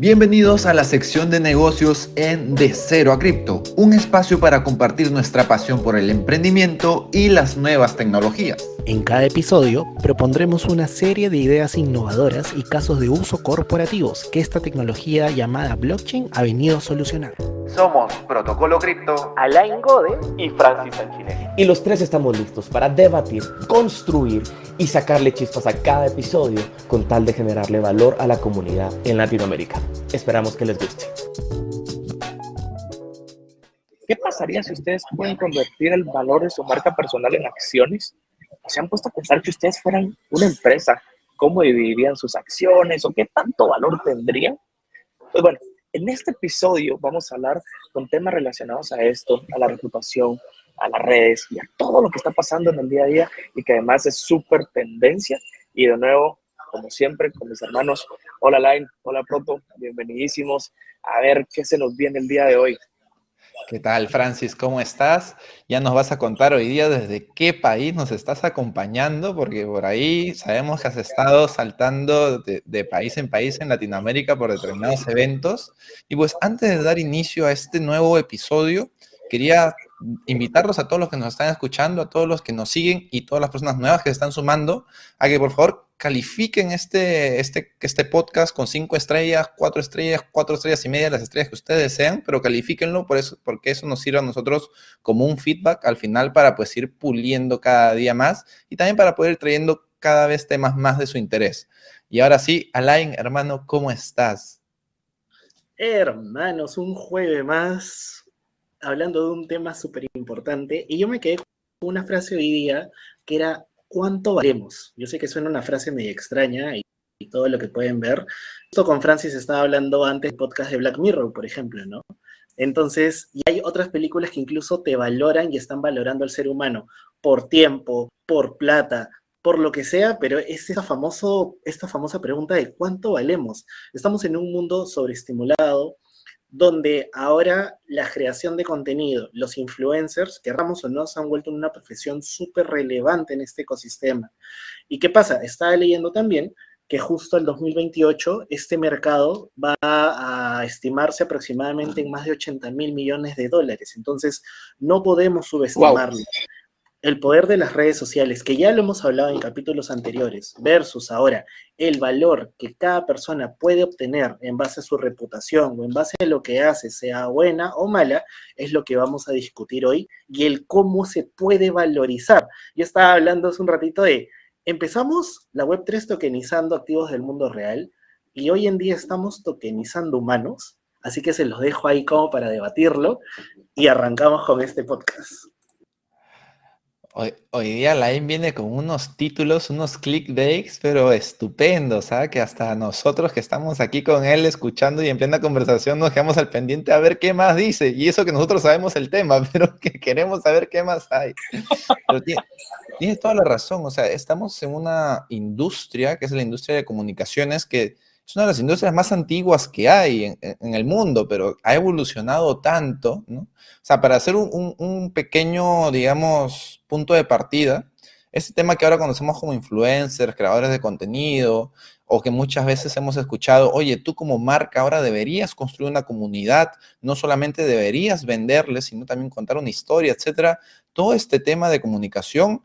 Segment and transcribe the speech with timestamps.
[0.00, 5.10] Bienvenidos a la sección de negocios en De Cero a Cripto, un espacio para compartir
[5.10, 8.64] nuestra pasión por el emprendimiento y las nuevas tecnologías.
[8.88, 14.40] En cada episodio propondremos una serie de ideas innovadoras y casos de uso corporativos que
[14.40, 17.34] esta tecnología llamada blockchain ha venido a solucionar.
[17.66, 21.36] Somos Protocolo Cripto, Alain Gode y Francis Sanchines.
[21.58, 24.42] Y los tres estamos listos para debatir, construir
[24.78, 29.18] y sacarle chispas a cada episodio con tal de generarle valor a la comunidad en
[29.18, 29.78] Latinoamérica.
[30.14, 31.04] Esperamos que les guste.
[34.06, 38.16] ¿Qué pasaría si ustedes pueden convertir el valor de su marca personal en acciones?
[38.66, 41.00] ¿Se han puesto a pensar que ustedes fueran una empresa?
[41.36, 44.58] ¿Cómo dividirían sus acciones o qué tanto valor tendrían?
[45.32, 45.58] Pues bueno,
[45.92, 50.38] en este episodio vamos a hablar con temas relacionados a esto, a la reputación,
[50.78, 53.30] a las redes y a todo lo que está pasando en el día a día
[53.54, 55.38] y que además es súper tendencia.
[55.74, 58.06] Y de nuevo, como siempre, con mis hermanos,
[58.40, 60.72] hola Line, hola Proto, bienvenidísimos
[61.02, 62.78] a ver qué se nos viene el día de hoy.
[63.66, 64.54] ¿Qué tal, Francis?
[64.54, 65.36] ¿Cómo estás?
[65.68, 69.84] Ya nos vas a contar hoy día desde qué país nos estás acompañando, porque por
[69.84, 75.06] ahí sabemos que has estado saltando de, de, país en país en Latinoamérica por determinados
[75.08, 75.72] eventos.
[76.08, 78.90] Y pues antes de dar inicio a este nuevo episodio,
[79.28, 79.74] quería
[80.26, 83.22] invitarlos a todos los que nos están escuchando, a todos los que nos siguen y
[83.22, 84.86] todas las personas nuevas que se están sumando,
[85.18, 90.54] a que por favor califiquen este, este, este podcast con cinco estrellas, cuatro estrellas, cuatro
[90.54, 94.00] estrellas y media, las estrellas que ustedes desean, pero califíquenlo por eso, porque eso nos
[94.00, 94.70] sirve a nosotros
[95.02, 99.16] como un feedback al final para pues ir puliendo cada día más y también para
[99.16, 101.68] poder ir trayendo cada vez temas más de su interés.
[102.08, 104.62] Y ahora sí, Alain, hermano, ¿cómo estás?
[105.76, 108.24] Hermanos, un jueves más
[108.80, 111.46] hablando de un tema súper importante y yo me quedé con
[111.80, 112.88] una frase hoy día
[113.24, 114.92] que era ¿cuánto valemos?
[114.96, 116.82] Yo sé que suena una frase medio extraña y,
[117.20, 118.24] y todo lo que pueden ver.
[118.70, 122.02] Esto con Francis estaba hablando antes del podcast de Black Mirror, por ejemplo, ¿no?
[122.56, 126.88] Entonces, y hay otras películas que incluso te valoran y están valorando al ser humano
[127.20, 129.10] por tiempo, por plata,
[129.42, 133.64] por lo que sea, pero es esa famoso, esta famosa pregunta de cuánto valemos.
[133.92, 135.96] Estamos en un mundo sobreestimulado,
[136.50, 141.72] donde ahora la creación de contenido, los influencers, querramos o no, se han vuelto una
[141.72, 144.30] profesión súper relevante en este ecosistema.
[144.88, 145.42] ¿Y qué pasa?
[145.42, 146.54] Estaba leyendo también
[146.88, 152.94] que justo el 2028 este mercado va a estimarse aproximadamente en más de 80 mil
[152.94, 153.92] millones de dólares.
[153.96, 154.42] Entonces,
[154.78, 156.16] no podemos subestimarlo.
[156.16, 156.24] Wow
[157.00, 161.12] el poder de las redes sociales, que ya lo hemos hablado en capítulos anteriores, versus
[161.12, 161.44] ahora
[161.76, 166.16] el valor que cada persona puede obtener en base a su reputación o en base
[166.18, 168.24] a lo que hace, sea buena o mala,
[168.56, 172.48] es lo que vamos a discutir hoy y el cómo se puede valorizar.
[172.74, 174.28] Yo estaba hablando hace un ratito de,
[174.64, 177.92] empezamos la Web3 tokenizando activos del mundo real
[178.34, 182.50] y hoy en día estamos tokenizando humanos, así que se los dejo ahí como para
[182.50, 183.20] debatirlo
[183.76, 185.30] y arrancamos con este podcast.
[187.20, 192.28] Hoy, hoy, día Line viene con unos títulos, unos clickbaits, pero estupendos, ¿sabes?
[192.28, 196.38] Que hasta nosotros que estamos aquí con él escuchando y en plena conversación nos quedamos
[196.38, 197.88] al pendiente a ver qué más dice.
[197.88, 201.32] Y eso que nosotros sabemos el tema, pero que queremos saber qué más hay.
[202.06, 202.42] Pero tiene,
[203.00, 206.84] tiene toda la razón, o sea, estamos en una industria, que es la industria de
[206.84, 207.96] comunicaciones, que
[208.28, 211.74] es una de las industrias más antiguas que hay en, en, el mundo, pero ha
[211.74, 213.40] evolucionado tanto, ¿no?
[213.40, 213.48] O
[213.80, 217.90] sea, para hacer un, un, un, pequeño, digamos, punto de partida,
[218.30, 221.72] este tema que ahora conocemos como influencers, creadores de contenido,
[222.04, 226.72] o que muchas veces hemos escuchado, oye, tú como marca ahora deberías construir una comunidad,
[227.00, 230.58] no solamente deberías venderles, sino también contar una historia, etcétera.
[230.92, 232.62] Todo este tema de comunicación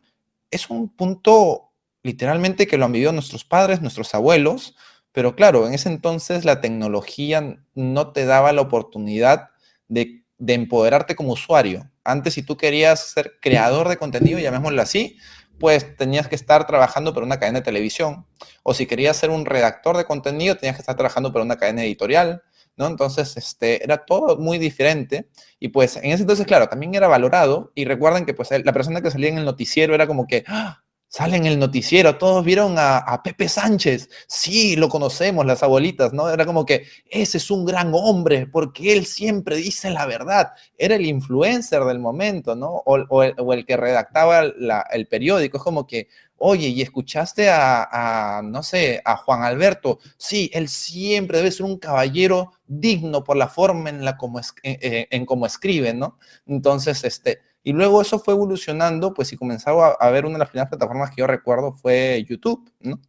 [0.51, 1.72] es un punto
[2.03, 4.75] literalmente que lo han vivido nuestros padres, nuestros abuelos,
[5.13, 9.51] pero claro, en ese entonces la tecnología no te daba la oportunidad
[9.88, 11.90] de, de, empoderarte como usuario.
[12.03, 15.18] Antes, si tú querías ser creador de contenido, llamémoslo así,
[15.59, 18.25] pues tenías que estar trabajando para una cadena de televisión.
[18.63, 21.83] O si querías ser un redactor de contenido, tenías que estar trabajando para una cadena
[21.83, 22.44] editorial.
[22.75, 22.88] ¿no?
[22.88, 25.30] Entonces, este, era todo muy diferente.
[25.59, 27.71] Y pues en ese entonces, claro, también era valorado.
[27.75, 30.82] Y recuerden que pues la persona que salía en el noticiero era como que, ¡ah!
[31.13, 34.10] Sale en el noticiero, todos vieron a, Pepe Sánchez.
[34.25, 36.27] Sí, lo conocemos, las abuelitas, ¿no?
[36.27, 40.54] Era como que ese es un gran hombre porque él siempre dice la verdad.
[40.75, 42.81] Era el influencer del momento, ¿no?
[42.88, 45.57] O, el, que redactaba el periódico.
[45.57, 46.07] Es como que,
[46.38, 50.00] oye, ¿y escuchaste a, no sé, a Juan Alberto?
[50.18, 54.51] Sí, él siempre debe ser un caballero digno por la forma en la como, es,
[54.63, 56.18] en, en, en escribe, ¿no?
[56.48, 60.39] Entonces, este y luego eso fue evolucionando, pues y comenzaba a, a, ver una de
[60.39, 63.00] las primeras plataformas que yo recuerdo fue YouTube, ¿no?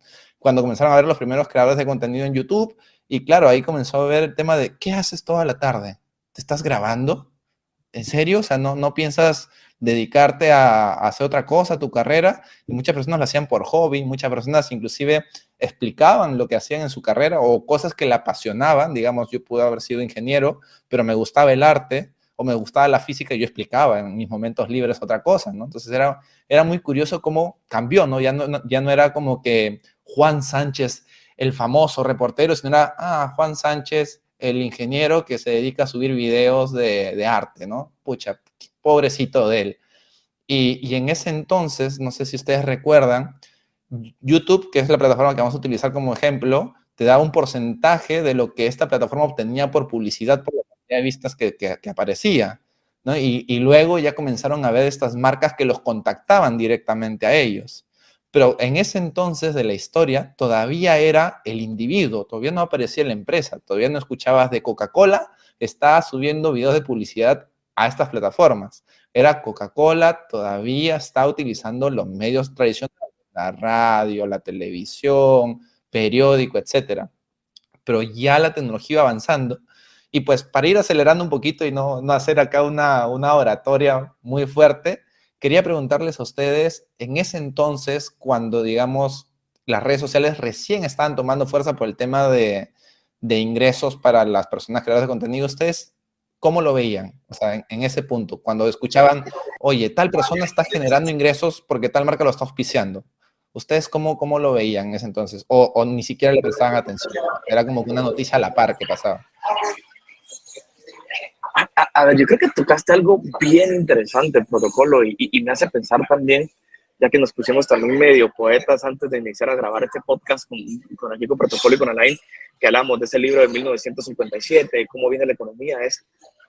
[0.44, 2.76] Cuando comenzaron a ver los primeros creadores de contenido en YouTube,
[3.08, 6.00] Y claro, ahí comenzó a ver el tema de, ¿qué haces toda la tarde?
[6.32, 7.32] ¿Te estás grabando?
[7.92, 8.40] ¿En serio?
[8.40, 9.48] O sea, ¿no, no piensas
[9.80, 12.42] dedicarte a, hacer otra cosa, a tu carrera?
[12.66, 15.24] Y muchas personas lo hacían por hobby, muchas personas inclusive
[15.58, 18.92] explicaban lo que hacían en su carrera o cosas que le apasionaban.
[18.92, 23.00] Digamos, yo pude haber sido ingeniero, pero me gustaba el arte o me gustaba la
[23.00, 25.64] física y yo explicaba en mis momentos libres otra cosa, ¿no?
[25.64, 28.20] Entonces era, era muy curioso cómo cambió, ¿no?
[28.20, 28.62] Ya, ¿no?
[28.69, 34.22] ya no era como que Juan Sánchez, el famoso reportero, sino era, ah, Juan Sánchez,
[34.38, 37.92] el ingeniero que se dedica a subir videos de, arte, ¿no?
[38.02, 38.40] Pucha,
[38.81, 39.78] pobrecito de él.
[40.46, 43.38] Y, y, en ese entonces, no sé si ustedes recuerdan,
[44.20, 48.22] YouTube, que es la plataforma que vamos a utilizar como ejemplo, te da un porcentaje
[48.22, 50.44] de lo que esta plataforma obtenía por publicidad
[50.94, 52.61] cantidad de vistas que, aparecía.
[53.17, 57.87] Y, luego ya comenzaron a ver estas marcas que los contactaban directamente a ellos.
[58.31, 63.12] Pero en ese entonces de la historia todavía era el individuo, todavía no aparecía la
[63.12, 65.31] empresa, todavía no escuchabas de Coca-Cola,
[65.61, 68.85] estaba subiendo videos de publicidad a estas plataformas.
[69.12, 75.61] Era Coca-Cola, todavía está utilizando los medios tradicionales, la radio, la televisión,
[75.91, 77.12] periódico, etcétera.
[77.85, 79.61] Pero ya la tecnología avanzando.
[80.14, 84.14] Y pues para ir acelerando un poquito y no, no hacer acá una, una oratoria
[84.22, 85.02] muy fuerte,
[85.44, 89.28] Quería preguntarles a ustedes, en ese entonces, cuando, digamos,
[89.66, 92.72] las redes sociales recién estaban tomando fuerza por el tema de,
[93.20, 95.94] ingresos para las personas creadoras de contenido, ¿ustedes
[96.38, 97.20] cómo lo veían?
[97.28, 99.22] O sea, en, ese punto, cuando escuchaban,
[99.60, 103.05] oye, tal persona está generando ingresos porque tal marca lo está auspiciando.
[103.52, 105.44] ¿Ustedes cómo, cómo lo veían en ese entonces?
[105.49, 107.12] O, o ni siquiera le prestaban atención.
[107.46, 109.26] Era como una noticia a la par que pasaba.
[111.54, 116.00] A, ver, yo creo que tocaste algo bien interesante, protocolo, y, y, me hace pensar
[116.08, 116.50] también,
[116.98, 120.58] ya que nos pusimos también medio poetas antes de iniciar a grabar este podcast con,
[120.96, 122.18] con aquí con Protocolo y con Alain,
[122.58, 126.04] que hablamos de ese libro de 1957, de cómo viene la economía, es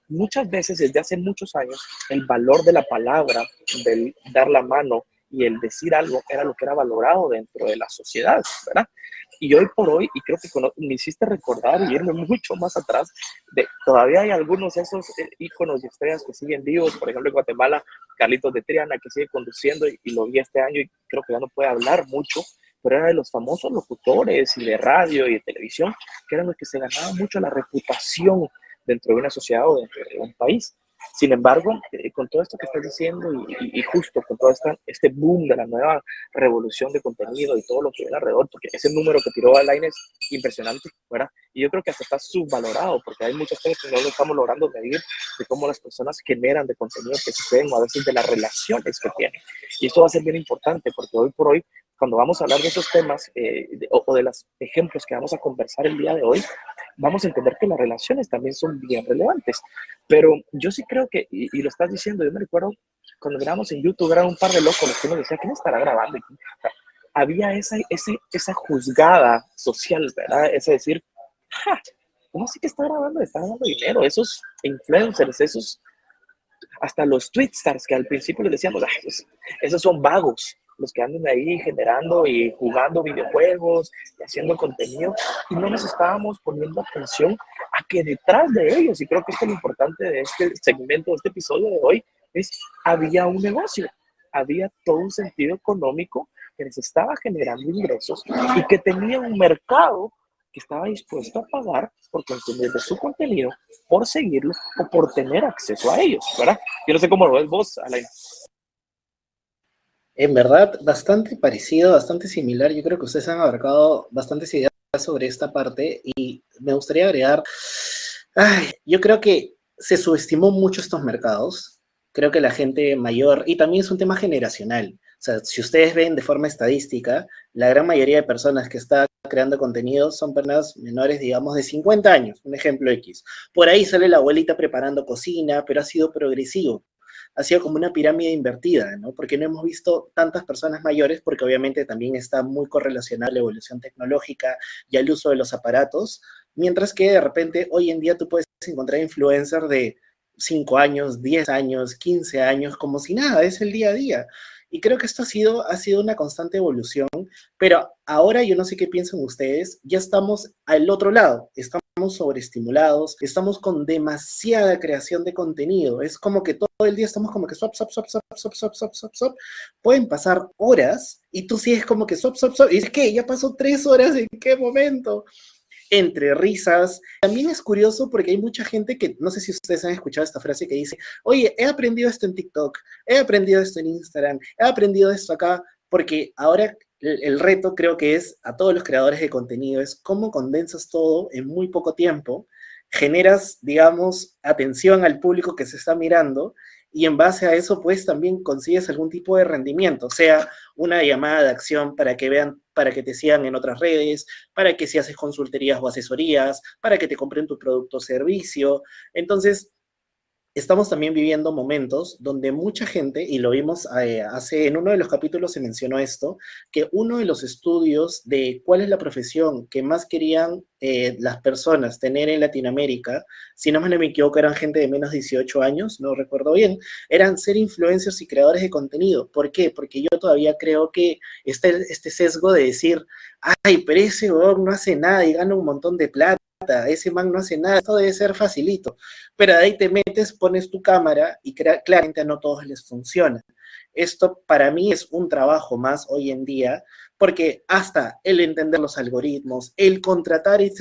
[0.08, 1.80] muchas veces desde hace muchos años
[2.10, 3.44] el valor de la palabra,
[3.84, 7.76] del dar la mano y el decir algo era lo que era valorado dentro de
[7.76, 8.88] la sociedad, ¿verdad?
[9.46, 13.14] Y hoy por hoy, y creo que me hiciste recordar y irme mucho más atrás,
[13.56, 17.30] de, todavía hay algunos de esos eh, íconos y estrellas que siguen vivos, por ejemplo
[17.30, 17.84] en Guatemala,
[18.18, 21.40] Carlitos de Triana, que sigue conduciendo y, lo vi este año y creo que ya
[21.40, 22.42] no puede hablar mucho,
[22.82, 25.94] pero era de los famosos locutores y de radio y de televisión,
[26.28, 28.48] que eran los que se ganaban mucho la reputación
[28.84, 30.76] dentro de una sociedad o dentro de un país.
[31.18, 35.10] Sin embargo, eh, con todo esto que estás diciendo y, justo con todo esta, este
[35.10, 36.02] boom de la nueva
[36.34, 39.84] revolución de contenido y todo lo que viene alrededor, porque ese número que tiró Alain
[39.84, 39.96] es
[40.32, 41.30] impresionante, ¿verdad?
[41.54, 44.36] Y yo creo que hasta está subvalorado, porque hay muchas cosas que no lo estamos
[44.36, 45.00] logrando medir
[45.40, 49.00] de cómo las personas generan de contenido que suceden o a veces de las relaciones
[49.00, 49.42] que tienen.
[49.80, 51.64] Y esto va a ser bien importante, porque hoy por hoy
[51.98, 55.38] cuando vamos a hablar de esos temas eh, o, de los ejemplos que vamos a
[55.38, 56.44] conversar el día de hoy,
[56.98, 59.62] vamos a entender que las relaciones también son bien relevantes.
[60.08, 62.72] Pero yo sí creo que, y, lo estás diciendo, yo me recuerdo
[63.20, 65.80] cuando grabamos en YouTube, eran un par de locos los que uno decía, ¿quién estará
[65.80, 66.20] grabando?
[67.14, 70.54] había esa, ese, esa juzgada social, ¿verdad?
[70.54, 71.02] Es decir,
[72.32, 73.22] ¿cómo así que está grabando?
[73.22, 74.04] Está dando dinero.
[74.04, 75.82] Esos influencers, esos,
[76.82, 79.26] hasta los tweetstars que al principio les decíamos, esos,
[79.62, 85.14] esos son vagos los que andan ahí generando y jugando videojuegos y haciendo contenido
[85.50, 87.38] y no nos estábamos poniendo atención
[87.72, 91.12] a que detrás de ellos, y creo que esto es lo importante de este segmento,
[91.12, 92.04] de este episodio de hoy,
[92.34, 92.50] es
[92.84, 93.88] había un negocio,
[94.32, 98.24] había todo un sentido económico que les estaba generando ingresos
[98.56, 100.12] y que tenía un mercado
[100.52, 103.50] que estaba dispuesto a pagar por consumir de su contenido,
[103.90, 106.58] por seguirlo o por tener acceso a ellos, ¿verdad?
[106.88, 108.06] Yo no sé cómo lo ves vos, Alain.
[110.16, 112.72] En verdad, bastante parecido, bastante similar.
[112.72, 117.44] Yo creo que ustedes han abarcado bastantes ideas sobre esta parte y me gustaría agregar,
[118.86, 121.80] yo creo que se subestimó mucho estos mercados.
[122.14, 124.98] Creo que la gente mayor, y también es un tema generacional.
[124.98, 129.06] O sea, si ustedes ven de forma estadística, la gran mayoría de personas que está
[129.30, 133.24] creando contenido son personas menores, digamos, de 50 años, un ejemplo X.
[133.54, 136.86] Por ahí sale la abuelita preparando cocina, pero ha sido progresivo
[137.36, 139.14] ha sido como una pirámide invertida, ¿no?
[139.14, 143.80] Porque no hemos visto tantas personas mayores, porque obviamente también está muy correlacionada la evolución
[143.82, 144.58] tecnológica
[144.90, 146.22] y el uso de los aparatos,
[146.56, 149.98] mientras que de repente hoy en día tú puedes encontrar influencers de
[150.38, 154.28] 5 años, 10 años, 15 años, como si nada, es el día a día.
[154.76, 157.08] Y creo que esto ha sido, ha sido una constante evolución,
[157.58, 163.16] pero ahora yo no sé qué piensan ustedes, ya estamos al otro lado, estamos sobreestimulados,
[163.22, 167.56] estamos con demasiada creación de contenido, es como que todo el día estamos como que
[167.56, 169.36] swap, swap, swap, swap, swap, swap, swap, swap, swap,
[169.82, 173.26] pueden pasar horas y tú sigues como que swap, swap, swap, y es que ya
[173.26, 175.24] pasó tres horas, ¿en qué momento?
[175.90, 177.02] Entre risas.
[177.22, 180.40] También es curioso porque hay mucha gente que, no sé si ustedes han escuchado esta
[180.40, 184.66] frase que dice, oye, he aprendido esto en TikTok, he aprendido esto en Instagram, he
[184.66, 189.30] aprendido esto acá, porque ahora el, reto creo que es a todos los creadores de
[189.30, 192.48] contenido, es cómo condensas todo en muy poco tiempo,
[192.90, 196.56] generas, digamos, atención al público que se está mirando
[196.98, 201.44] y en base a eso, pues también consigues algún tipo de rendimiento, sea una llamada
[201.44, 204.98] de acción para que vean, para que te sigan en otras redes, para que si
[204.98, 208.82] haces consultorías o asesorías, para que te compren tu producto o servicio.
[209.14, 209.74] Entonces,
[210.56, 214.98] estamos también viviendo momentos donde mucha gente, y lo vimos eh, hace, en uno de
[214.98, 216.38] los capítulos se mencionó esto,
[216.72, 221.42] que uno de los estudios de cuál es la profesión que más querían eh, las
[221.42, 226.00] personas tener en Latinoamérica, si no me equivoco, eran gente de menos de 18 años,
[226.00, 229.30] no recuerdo bien, eran ser influencers y creadores de contenido.
[229.30, 229.72] ¿Por qué?
[229.72, 233.06] Porque yo todavía creo que está este sesgo de decir,
[233.42, 236.45] ay, pero ese no hace nada y gana un montón de plata
[236.88, 238.98] ese man no hace nada, esto debe ser facilito.
[239.36, 243.44] Pero ahí te metes, pones tu cámara y claramente no todos les funciona.
[243.94, 246.84] Esto para mí es un trabajo más hoy en día,
[247.18, 250.72] porque hasta el entender los algoritmos, el contratar y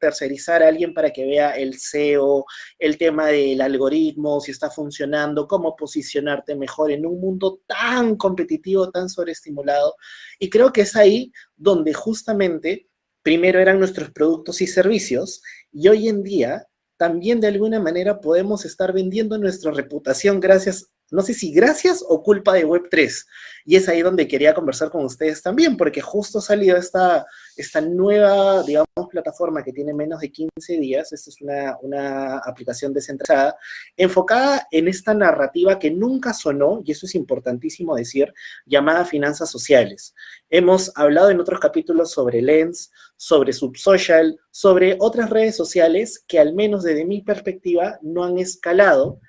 [0.00, 2.46] tercerizar a alguien para que vea el SEO,
[2.78, 8.90] el tema del algoritmo, si está funcionando, cómo posicionarte mejor en un mundo tan competitivo,
[8.90, 9.94] tan sobreestimulado.
[10.38, 12.88] Y creo que es ahí donde justamente
[13.22, 18.64] primero eran nuestros productos y servicios y hoy en día también de alguna manera podemos
[18.64, 23.26] estar vendiendo nuestra reputación gracias no sé si gracias o culpa de Web3.
[23.64, 27.26] Y es ahí donde quería conversar con ustedes también, porque justo salió esta,
[27.56, 28.64] esta nueva,
[29.10, 31.12] plataforma que tiene menos de 15 días.
[31.12, 33.56] Esta es una, una aplicación descentralizada,
[33.96, 38.32] enfocada en esta narrativa que nunca sonó, y eso es importantísimo decir,
[38.64, 40.14] llamada finanzas sociales.
[40.48, 46.54] Hemos hablado en otros capítulos sobre Lens, sobre Subsocial, sobre otras redes sociales que al
[46.54, 49.20] menos desde mi perspectiva no han escalado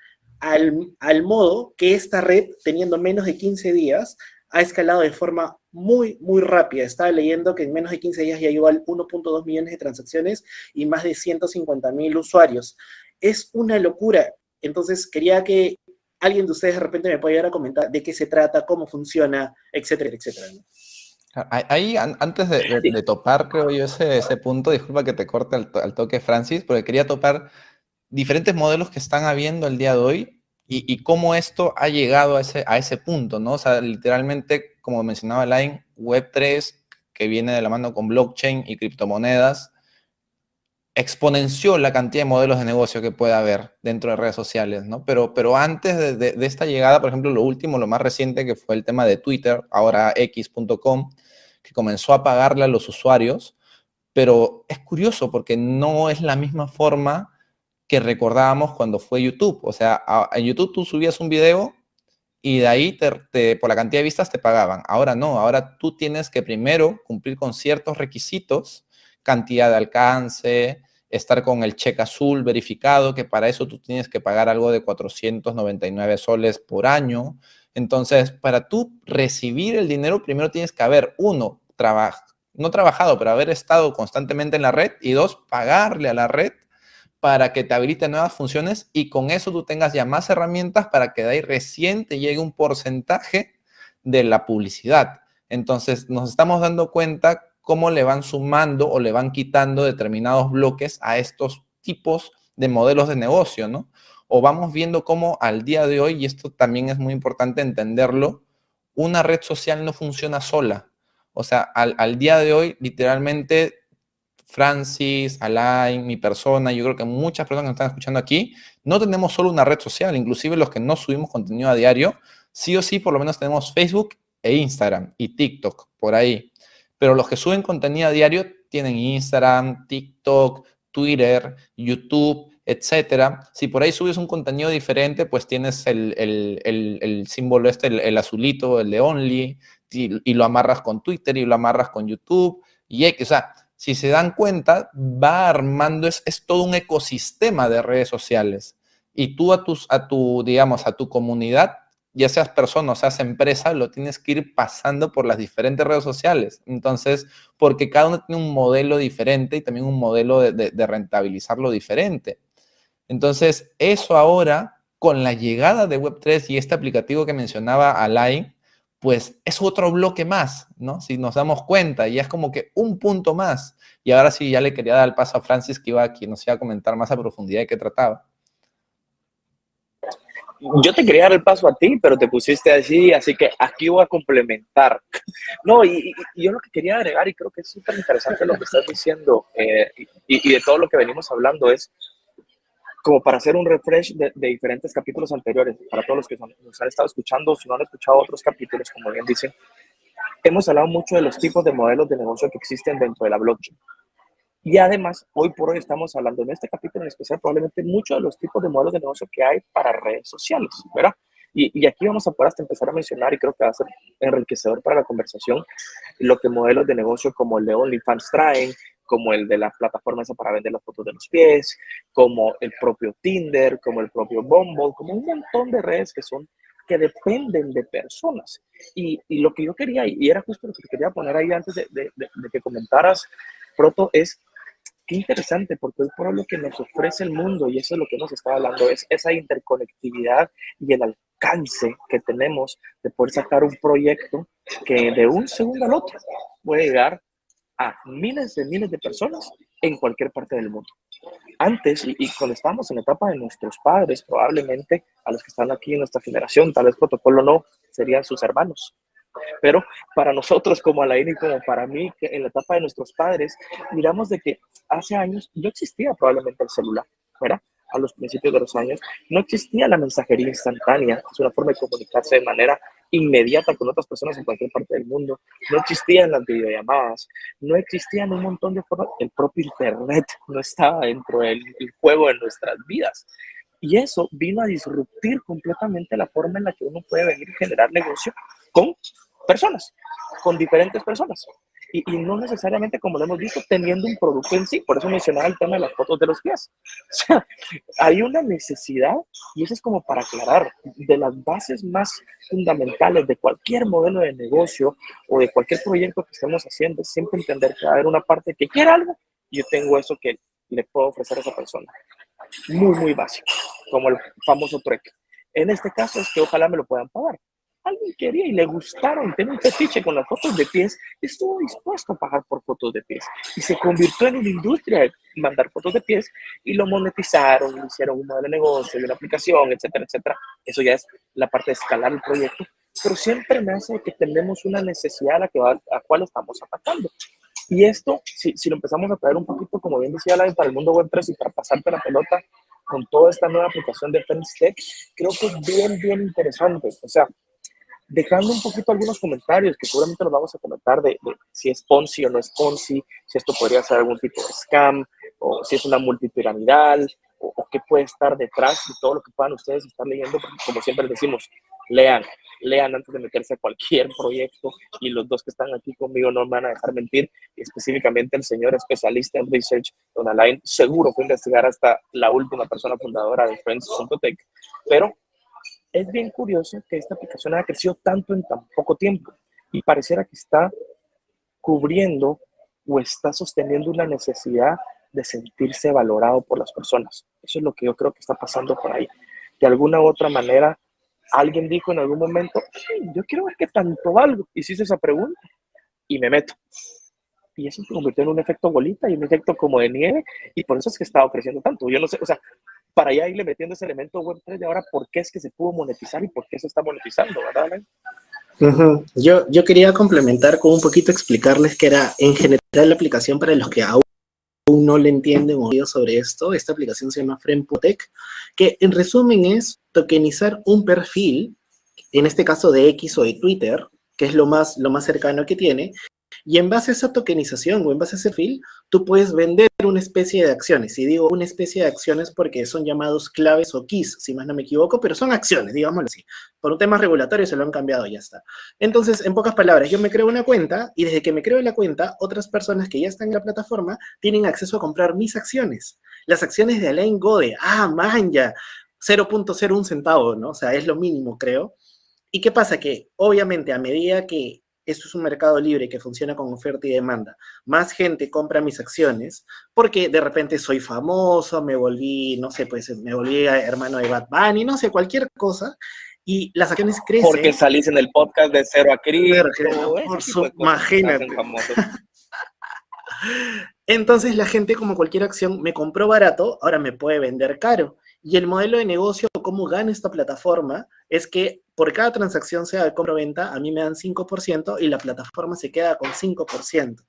[0.44, 4.16] al, modo que esta red, teniendo menos de 15 días,
[4.50, 6.84] ha escalado de forma muy, muy rápida.
[6.84, 10.44] Estaba leyendo que en menos de 15 días ya llegó al 1.2 millones de transacciones
[10.74, 12.76] y más de 150 mil usuarios.
[13.20, 14.32] Es una locura.
[14.60, 15.78] Entonces, quería que
[16.20, 20.10] alguien de ustedes de repente me pudiera comentar de qué se trata, cómo funciona, etcétera,
[20.10, 20.46] etcétera.
[21.50, 26.20] Ahí, antes de, topar, creo yo, ese, ese, punto, disculpa que te corte al, toque,
[26.20, 27.50] Francis, porque quería topar
[28.08, 30.33] diferentes modelos que están habiendo el día de hoy
[30.66, 33.52] y, cómo esto ha llegado a ese, a ese punto, ¿no?
[33.52, 36.74] O sea, literalmente, como mencionaba Line, Web3,
[37.12, 39.72] que viene de la mano con blockchain y criptomonedas,
[40.94, 45.04] exponenció la cantidad de modelos de negocio que puede haber dentro de redes sociales, ¿no?
[45.04, 48.56] Pero, pero antes de, de esta llegada, por ejemplo, lo último, lo más reciente, que
[48.56, 51.10] fue el tema de Twitter, ahora x.com,
[51.62, 53.56] que comenzó a pagarle a los usuarios,
[54.12, 57.33] pero es curioso porque no es la misma forma
[57.86, 59.60] que recordábamos cuando fue YouTube.
[59.62, 61.74] O sea, en YouTube tú subías un video
[62.40, 62.98] y de ahí
[63.60, 64.82] por la cantidad de vistas te pagaban.
[64.86, 68.86] Ahora no, ahora tú tienes que primero cumplir con ciertos requisitos,
[69.22, 74.20] cantidad de alcance, estar con el cheque azul verificado, que para eso tú tienes que
[74.20, 77.38] pagar algo de 499 soles por año.
[77.72, 81.60] Entonces, para tú recibir el dinero, primero tienes que haber, uno,
[82.54, 86.52] no trabajado, pero haber estado constantemente en la red y dos, pagarle a la red
[87.24, 91.14] para que te habilite nuevas funciones y con eso tú tengas ya más herramientas para
[91.14, 93.54] que de ahí recién te llegue un porcentaje
[94.02, 95.22] de la publicidad.
[95.48, 100.98] Entonces nos estamos dando cuenta cómo le van sumando o le van quitando determinados bloques
[101.00, 103.88] a estos tipos de modelos de negocio, ¿no?
[104.28, 108.42] O vamos viendo cómo al día de hoy, y esto también es muy importante entenderlo,
[108.94, 110.90] una red social no funciona sola.
[111.32, 113.83] O sea, al, al día de hoy, literalmente
[114.44, 119.00] Francis, Alain, mi persona, yo creo que muchas personas que nos están escuchando aquí, no
[119.00, 122.18] tenemos solo una red social, inclusive los que no subimos contenido a diario,
[122.52, 126.52] sí o sí por lo menos tenemos Facebook e Instagram y TikTok por ahí.
[126.98, 133.48] Pero los que suben contenido a diario tienen Instagram, TikTok, Twitter, YouTube, etcétera.
[133.52, 138.90] Si por ahí subes un contenido diferente, pues tienes el, símbolo este, el, azulito, el
[138.90, 139.58] de Only,
[139.90, 142.62] y, y, lo amarras con Twitter y lo amarras con YouTube.
[142.88, 143.52] Y o sea,
[143.84, 148.78] si se dan cuenta, va armando, es, todo un ecosistema de redes sociales.
[149.12, 151.76] Y tú a, tus, a tu, digamos, a tu comunidad,
[152.14, 156.02] ya seas persona o seas empresa, lo tienes que ir pasando por las diferentes redes
[156.02, 156.62] sociales.
[156.64, 157.26] Entonces,
[157.58, 162.38] porque cada uno tiene un modelo diferente y también un modelo de, de rentabilizarlo diferente.
[163.06, 168.53] Entonces, eso ahora, con la llegada de Web3 y este aplicativo que mencionaba Alain,
[169.04, 170.98] pues es otro bloque más, ¿no?
[171.02, 173.76] Si nos damos cuenta, y es como que un punto más.
[174.02, 176.46] Y ahora sí, ya le quería dar el paso a Francis, que iba aquí, nos
[176.46, 178.26] iba a comentar más a profundidad de qué trataba.
[180.82, 183.90] Yo te quería dar el paso a ti, pero te pusiste así, así que aquí
[183.90, 184.98] voy a complementar.
[185.64, 188.64] No, y, yo lo que quería agregar, y creo que es súper interesante lo que
[188.64, 189.92] estás diciendo, eh,
[190.26, 191.92] y, de todo lo que venimos hablando, es
[193.04, 196.88] como para hacer un refresh de, diferentes capítulos anteriores, para todos los que nos han
[196.88, 199.52] estado escuchando, si no han escuchado otros capítulos, como bien dicen,
[200.42, 203.36] hemos hablado mucho de los tipos de modelos de negocio que existen dentro de la
[203.36, 203.78] blockchain.
[204.62, 208.22] Y además, hoy por hoy estamos hablando en este capítulo en especial probablemente mucho de
[208.22, 211.12] los tipos de modelos de negocio que hay para redes sociales, ¿verdad?
[211.52, 213.74] Y, y, aquí vamos a poder hasta empezar a mencionar, y creo que va a
[213.74, 213.86] ser
[214.18, 215.62] enriquecedor para la conversación,
[216.20, 218.72] lo que modelos de negocio como el de OnlyFans traen,
[219.04, 221.78] como el de la plataforma esa para vender las fotos de los pies,
[222.12, 226.48] como el propio Tinder, como el propio Bumble, como un montón de redes que son
[226.86, 228.62] que dependen de personas.
[228.94, 231.74] Y, y lo que yo quería, y era justo lo que quería poner ahí antes
[231.74, 233.26] de, de, de, que comentaras,
[233.76, 234.40] Proto, es
[235.06, 238.06] qué interesante, porque hoy por lo que nos ofrece el mundo, y eso es lo
[238.06, 243.64] que nos está hablando, es esa interconectividad y el alcance que tenemos de poder sacar
[243.64, 244.48] un proyecto
[244.84, 246.18] que de un segundo al otro
[246.62, 247.20] puede llegar
[247.78, 249.50] a miles de miles de personas
[249.80, 250.88] en cualquier parte del mundo.
[251.58, 255.70] Antes, y, cuando estábamos en la etapa de nuestros padres, probablemente a los que están
[255.70, 258.94] aquí en nuestra generación, tal vez protocolo no, serían sus hermanos.
[259.60, 263.56] Pero para nosotros como Alain y como para mí, en la etapa de nuestros padres,
[263.92, 267.04] miramos de que hace años no existía probablemente el celular,
[267.40, 267.60] ¿verdad?
[267.94, 269.00] a los principios de los años,
[269.30, 272.78] no existía la mensajería instantánea, es una forma de comunicarse de manera
[273.10, 277.28] inmediata con otras personas en cualquier parte del mundo, no existían las videollamadas,
[277.60, 281.62] no existían un montón de formas, el propio Internet no estaba dentro del
[282.00, 283.26] juego de nuestras vidas.
[283.80, 287.58] Y eso vino a disruptir completamente la forma en la que uno puede venir a
[287.58, 288.32] generar negocio
[288.72, 288.94] con
[289.46, 289.94] personas,
[290.42, 291.46] con diferentes personas
[291.96, 294.80] y, no necesariamente, como lo hemos visto, teniendo un producto en sí.
[294.80, 296.72] Por eso mencionaba el tema de las fotos de los pies.
[297.14, 297.46] O sea,
[297.98, 299.14] hay una necesidad,
[299.54, 304.32] y eso es como para aclarar, de las bases más fundamentales de cualquier modelo de
[304.32, 304.96] negocio
[305.28, 308.20] o de cualquier proyecto que estemos haciendo, es siempre entender que va a haber una
[308.20, 309.16] parte que quiere algo
[309.48, 310.40] y yo tengo eso que
[310.70, 311.92] le puedo ofrecer a esa persona.
[312.70, 313.46] Muy, muy básico,
[313.92, 315.02] como el famoso truck.
[315.52, 317.38] En este caso es que ojalá me lo puedan pagar
[317.84, 322.14] alguien quería y le gustaron, tenía un fetiche con las fotos de pies, estuvo dispuesto
[322.14, 325.92] a pagar por fotos de pies y se convirtió en una industria de mandar fotos
[325.92, 326.30] de pies
[326.64, 330.38] y lo monetizaron, hicieron un modelo de negocio una aplicación, etcétera, etcétera.
[330.64, 332.64] Eso ya es la parte de escalar el proyecto,
[333.02, 336.60] pero siempre me hace que tenemos una necesidad a la, que va, a cual estamos
[336.62, 337.10] atacando.
[337.68, 340.68] Y esto, si, si lo empezamos a traer un poquito, como bien decía la para
[340.68, 342.42] el mundo web 3 y para pasarte la pelota
[342.84, 344.76] con toda esta nueva aplicación de FriendsTech,
[345.16, 346.88] creo que es bien, bien interesante.
[347.02, 347.26] O sea,
[348.06, 351.18] dejando un poquito algunos comentarios que seguramente los vamos a comentar de,
[351.50, 355.04] si es Ponzi o no es Ponzi, si esto podría ser algún tipo de scam,
[355.38, 357.06] o si es una multipiramidal,
[357.38, 360.56] o, o qué puede estar detrás de todo lo que puedan ustedes estar leyendo, porque
[360.66, 361.48] como siempre decimos,
[361.88, 362.24] lean,
[362.60, 366.44] lean antes de meterse a cualquier proyecto y los dos que están aquí conmigo no
[366.44, 371.24] me van a dejar mentir, específicamente el señor especialista en research, Don Alain, seguro fue
[371.24, 374.38] investigar hasta la última persona fundadora de Friends.tech,
[374.88, 375.12] pero
[375.94, 379.32] es bien curioso que esta aplicación haya crecido tanto en tan poco tiempo
[379.70, 380.68] y pareciera que está
[381.60, 382.40] cubriendo
[382.86, 384.76] o está sosteniendo una necesidad
[385.12, 387.24] de sentirse valorado por las personas.
[387.40, 389.06] Eso es lo que yo creo que está pasando por ahí.
[389.60, 390.76] De alguna u otra manera,
[391.30, 392.60] alguien dijo en algún momento,
[393.14, 394.48] yo quiero ver qué tanto valgo.
[394.52, 395.40] Y se hizo esa pregunta
[396.08, 396.54] y me meto.
[397.54, 400.24] Y eso se convirtió en un efecto bolita y un efecto como de nieve
[400.56, 401.88] y por eso es que ha estado creciendo tanto.
[401.88, 402.40] Yo no sé, o sea,
[402.94, 405.72] para ya irle metiendo ese elemento Web3 de ahora, ¿por qué es que se pudo
[405.72, 407.82] monetizar y por qué se está monetizando, verdad?
[409.16, 413.54] yo, yo quería complementar con un poquito explicarles que era en general la aplicación para
[413.56, 414.02] los que aún
[414.70, 416.52] no le entienden o sobre esto.
[416.54, 418.10] Esta aplicación se llama Frempotec,
[418.54, 421.56] que en resumen es tokenizar un perfil,
[422.12, 425.44] en este caso de X o de Twitter, que es lo más, lo más cercano
[425.44, 425.92] que tiene,
[426.44, 429.68] y en base a esa tokenización o en base a ese perfil, tú puedes vender
[429.82, 430.98] una especie de acciones.
[430.98, 434.54] Y digo una especie de acciones porque son llamados claves o keys, si más no
[434.54, 436.24] me equivoco, pero son acciones, digámoslo así.
[436.60, 438.42] Por un tema regulatorio se lo han cambiado y ya está.
[438.78, 441.74] Entonces, en pocas palabras, yo me creo una cuenta y desde que me creo la
[441.74, 445.98] cuenta, otras personas que ya están en la plataforma tienen acceso a comprar mis acciones.
[446.26, 447.56] Las acciones de Alain Gode.
[447.60, 448.54] Ah, man, ya.
[449.06, 450.50] 0.01 centavo, ¿no?
[450.50, 451.74] O sea, es lo mínimo, creo.
[452.30, 452.80] ¿Y qué pasa?
[452.80, 456.92] Que obviamente a medida que esto es un mercado libre que funciona con oferta y
[456.92, 457.36] demanda.
[457.64, 462.90] Más gente compra mis acciones porque de repente soy famoso, me volví, no sé, pues
[462.98, 465.76] me volví hermano de Bad Bunny, no sé, cualquier cosa.
[466.26, 467.30] y las acciones crecen.
[467.30, 469.94] Porque salís en el podcast de Cero a Cristo.
[470.06, 471.26] Por su, imagínate.
[473.86, 477.96] Entonces la gente, como cualquier acción, me compró barato, ahora me puede vender caro.
[478.24, 482.84] Y el modelo de negocio, cómo gana esta plataforma, es que por cada transacción, sea
[482.84, 487.04] de compra-venta, a mí me dan 5% y la plataforma se queda con 5%.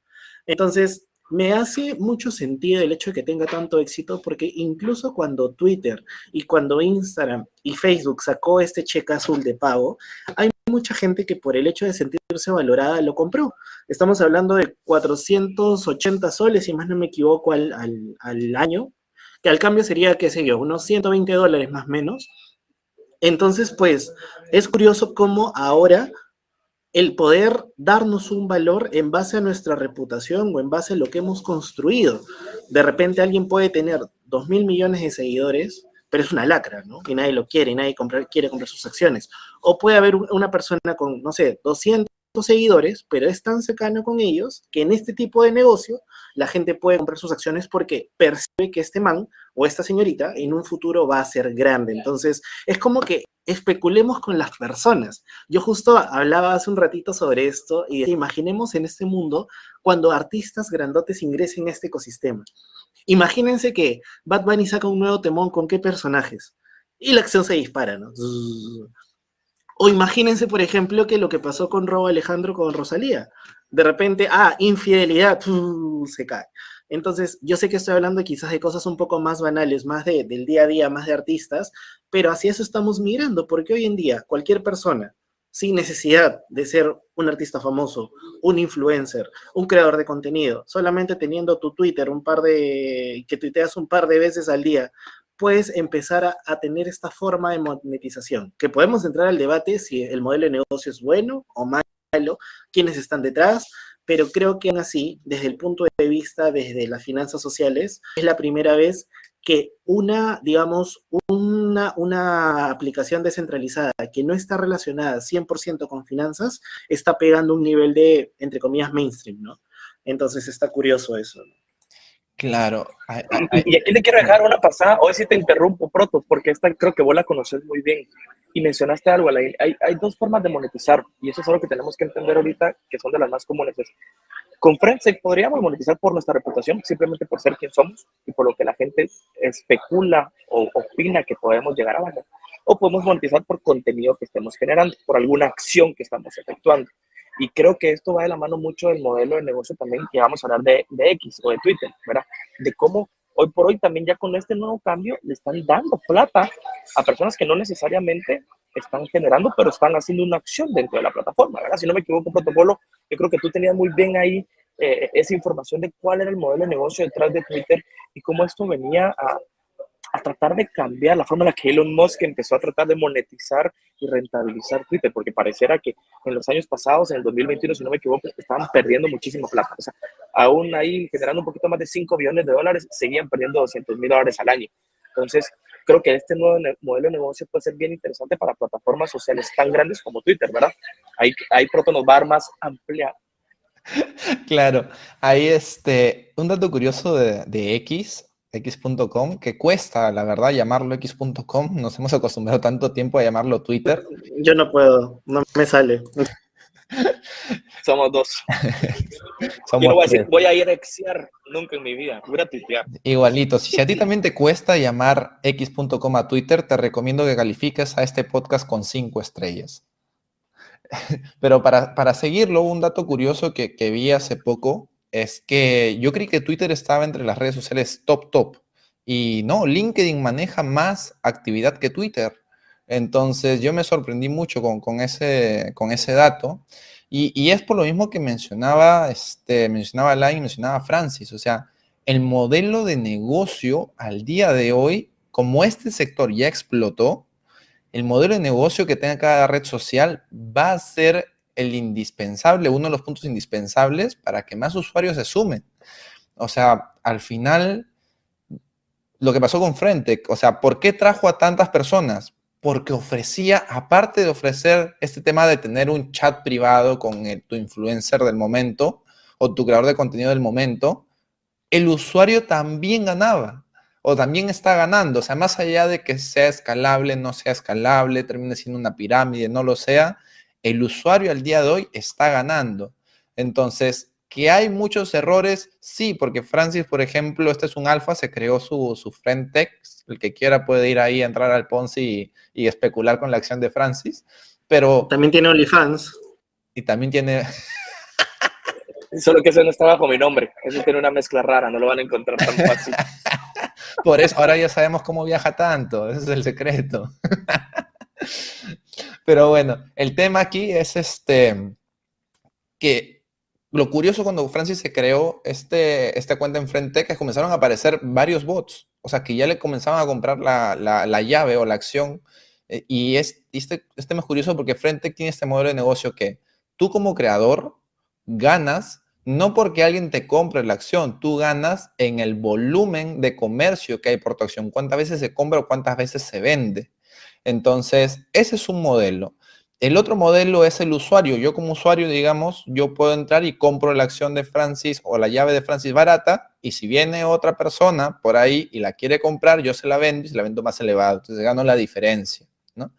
[0.46, 5.54] Entonces, me hace mucho sentido el hecho de que tenga tanto éxito porque incluso cuando
[5.54, 9.98] Twitter y cuando Instagram y Facebook sacó este cheque azul de pago,
[10.36, 13.54] hay mucha gente que por el hecho de sentirse valorada lo compró.
[13.88, 17.74] Estamos hablando de 480 soles, si más no me equivoco, al,
[18.20, 18.92] al año,
[19.46, 22.28] que al cambio sería, qué sé yo, unos 120 dólares más o menos.
[23.22, 24.12] Entonces, pues,
[24.52, 26.12] es curioso cómo ahora
[26.94, 31.06] el poder darnos un valor en base a nuestra reputación o en base a lo
[31.06, 32.22] que hemos construido.
[32.70, 37.02] De repente alguien puede tener 2 mil millones de seguidores, pero es una lacra, ¿no?
[37.08, 37.94] Y nadie lo quiere, y nadie
[38.32, 39.30] quiere comprar sus acciones.
[39.62, 42.08] O puede haber una persona con, no sé, 200
[42.42, 46.02] seguidores, pero es tan cercano con ellos que en este tipo de negocio
[46.36, 50.54] la gente puede comprar sus acciones porque percibe que este man o esta señorita en
[50.54, 51.94] un futuro va a ser grande.
[51.94, 55.24] Entonces, es como que especulemos con las personas.
[55.48, 59.48] Yo justo hablaba hace un ratito sobre esto y imaginemos en este mundo
[59.82, 62.44] cuando artistas grandotes ingresen a este ecosistema.
[63.06, 66.56] Imagínense que Bad Bunny saca un nuevo temón con qué personajes
[66.98, 68.12] y la acción se dispara, ¿no?
[69.78, 73.30] O imagínense, por ejemplo, que lo que pasó con Robo Alejandro con Rosalía.
[73.76, 75.38] De repente, ah, infidelidad,
[76.06, 76.46] se cae.
[76.88, 80.24] Entonces, yo sé que estoy hablando quizás de cosas un poco más banales, más de,
[80.24, 81.74] del día a día, más de artistas,
[82.10, 85.14] pero hacia eso estamos mirando, porque hoy en día cualquier persona,
[85.52, 88.12] sin necesidad de ser un artista famoso,
[88.42, 93.76] un influencer, un creador de contenido, solamente teniendo tu Twitter un par de, que tuiteas
[93.76, 94.90] un par de veces al día,
[95.36, 100.22] puedes empezar a, tener esta forma de monetización, que podemos entrar al debate si el
[100.22, 101.84] modelo de negocio es bueno o malo,
[102.72, 103.68] quiénes están detrás,
[104.06, 108.24] pero creo que aún así, desde el punto de vista, desde las finanzas sociales, es
[108.24, 109.08] la primera vez
[109.42, 117.18] que una, digamos, una, una aplicación descentralizada que no está relacionada 100% con finanzas, está
[117.18, 119.62] pegando un nivel de, entre comillas, mainstream, ¿no?
[120.04, 121.65] Entonces está curioso eso, ¿no?
[122.38, 122.88] Claro.
[123.66, 126.94] Y aquí le quiero dejar una pasada, hoy sí te interrumpo, Proto, porque esta creo
[126.94, 128.08] que vos la conoces muy bien.
[128.54, 131.96] Y mencionaste algo, hay, hay dos formas de monetizar, y eso es algo que tenemos
[131.98, 133.76] que entender ahorita, que son de las más comunes.
[134.60, 138.56] Con Friendster podríamos monetizar por nuestra reputación, simplemente por ser quien somos y por lo
[138.56, 139.10] que la gente
[139.42, 142.26] especula o opina que podemos llegar a valer.
[142.64, 146.90] O podemos monetizar por contenido que estemos generando, por alguna acción que estamos efectuando.
[147.40, 150.20] Y creo que esto va de la mano mucho del modelo de negocio también que
[150.20, 152.24] vamos a hablar de, de X o de Twitter, ¿verdad?
[152.60, 156.50] De cómo hoy por hoy también ya con este nuevo cambio le están dando plata
[156.96, 158.44] a personas que no necesariamente
[158.74, 161.78] están generando, pero están haciendo una acción dentro de la plataforma, ¿verdad?
[161.78, 164.46] Si no me equivoco, protocolo, yo creo que tú tenías muy bien ahí
[164.78, 168.44] eh, esa información de cuál era el modelo de negocio detrás de Twitter y cómo
[168.44, 169.38] esto venía a,
[170.16, 172.96] a tratar de cambiar la forma en la que Elon Musk empezó a tratar de
[172.96, 177.84] monetizar y rentabilizar Twitter, porque pareciera que en los años pasados, en el 2021, si
[177.84, 179.76] no me equivoco, estaban perdiendo muchísimo plata.
[179.78, 179.94] O sea,
[180.34, 184.10] aún ahí generando un poquito más de 5 billones de dólares, seguían perdiendo 200 mil
[184.10, 184.68] dólares al año.
[185.10, 185.50] Entonces,
[185.86, 189.72] creo que este nuevo modelo de negocio puede ser bien interesante para plataformas sociales tan
[189.72, 190.72] grandes como Twitter, ¿verdad?
[191.18, 193.14] Ahí, ahí pronto nos va a dar más amplia.
[194.48, 194.90] Claro,
[195.22, 201.82] ahí este, un dato curioso de, de X x.com, que cuesta, la verdad, llamarlo x.com.
[201.82, 204.04] Nos hemos acostumbrado tanto tiempo a llamarlo Twitter.
[204.38, 206.02] Yo no puedo, no me sale.
[207.86, 208.44] Somos dos.
[209.70, 212.22] Somos voy, a decir, voy, a ir a exiar nunca en mi vida.
[212.28, 212.86] Voy a tuitear.
[213.04, 213.60] Igualito.
[213.60, 218.04] Si a ti también te cuesta llamar x.com a Twitter, te recomiendo que califiques a
[218.04, 219.86] este podcast con cinco estrellas.
[221.40, 224.90] Pero para, para seguirlo, un dato curioso que, que vi hace poco
[225.22, 228.58] es que yo creí que Twitter estaba entre las redes sociales top, top.
[229.06, 232.34] Y no, LinkedIn maneja más actividad que Twitter.
[232.86, 236.66] Entonces yo me sorprendí mucho con, ese, con ese dato.
[237.10, 241.32] Y, es por lo mismo que mencionaba, este, mencionaba Lai, mencionaba Francis.
[241.32, 241.70] O sea,
[242.06, 247.26] el modelo de negocio al día de hoy, como este sector ya explotó,
[247.94, 252.86] el modelo de negocio que tenga cada red social va a ser el indispensable, uno
[252.86, 255.64] de los puntos indispensables para que más usuarios se sumen.
[256.36, 257.90] O sea, al final,
[259.20, 262.34] lo que pasó con Frente, o sea, ¿por qué trajo a tantas personas?
[262.60, 268.22] Porque ofrecía, aparte de ofrecer este tema de tener un chat privado con tu influencer
[268.22, 269.04] del momento
[269.38, 271.08] o tu creador de contenido del momento,
[271.70, 273.66] el usuario también ganaba.
[274.08, 275.20] o también está ganando.
[275.20, 279.50] O sea, más allá de que sea escalable, no sea escalable, termine siendo una pirámide,
[279.50, 280.20] no lo sea,
[280.66, 282.92] el usuario al día de hoy está ganando.
[283.36, 288.32] Entonces, que hay muchos errores, sí, porque Francis, por ejemplo, este es un alfa, se
[288.32, 292.64] creó su, su friend text, el que quiera puede ir ahí, entrar al Ponzi y,
[292.64, 294.26] y especular con la acción de Francis,
[294.68, 295.06] pero...
[295.08, 296.20] También tiene OnlyFans.
[296.74, 297.44] Y también tiene...
[299.20, 300.52] Solo que eso no está bajo mi nombre.
[300.64, 302.96] Eso tiene una mezcla rara, no lo van a encontrar tan fácil.
[304.04, 307.12] Por eso ahora ya sabemos cómo viaja tanto, ese es el secreto.
[309.26, 311.76] Pero bueno, el tema aquí es este
[312.80, 313.24] que
[313.72, 318.00] lo curioso cuando Francis se creó este, esta cuenta en Frente que comenzaron a aparecer
[318.04, 321.66] varios bots, o sea que ya le comenzaban a comprar la, la, la llave o
[321.66, 322.22] la acción.
[322.68, 326.40] Eh, y es, este, este es curioso porque Frente tiene este modelo de negocio que
[326.78, 327.76] tú como creador
[328.26, 334.00] ganas no porque alguien te compre la acción, tú ganas en el volumen de comercio
[334.00, 336.92] que hay por tu acción, cuántas veces se compra o cuántas veces se vende.
[337.46, 339.36] Entonces, ese es un modelo.
[339.80, 341.38] El otro modelo es el usuario.
[341.38, 345.28] Yo como usuario, digamos, yo puedo entrar y compro la acción de Francis o la
[345.28, 349.62] llave de Francis barata y si viene otra persona por ahí y la quiere comprar,
[349.62, 351.18] yo se la vendo y se la vendo más elevado.
[351.18, 352.92] Entonces gano la diferencia, ¿no?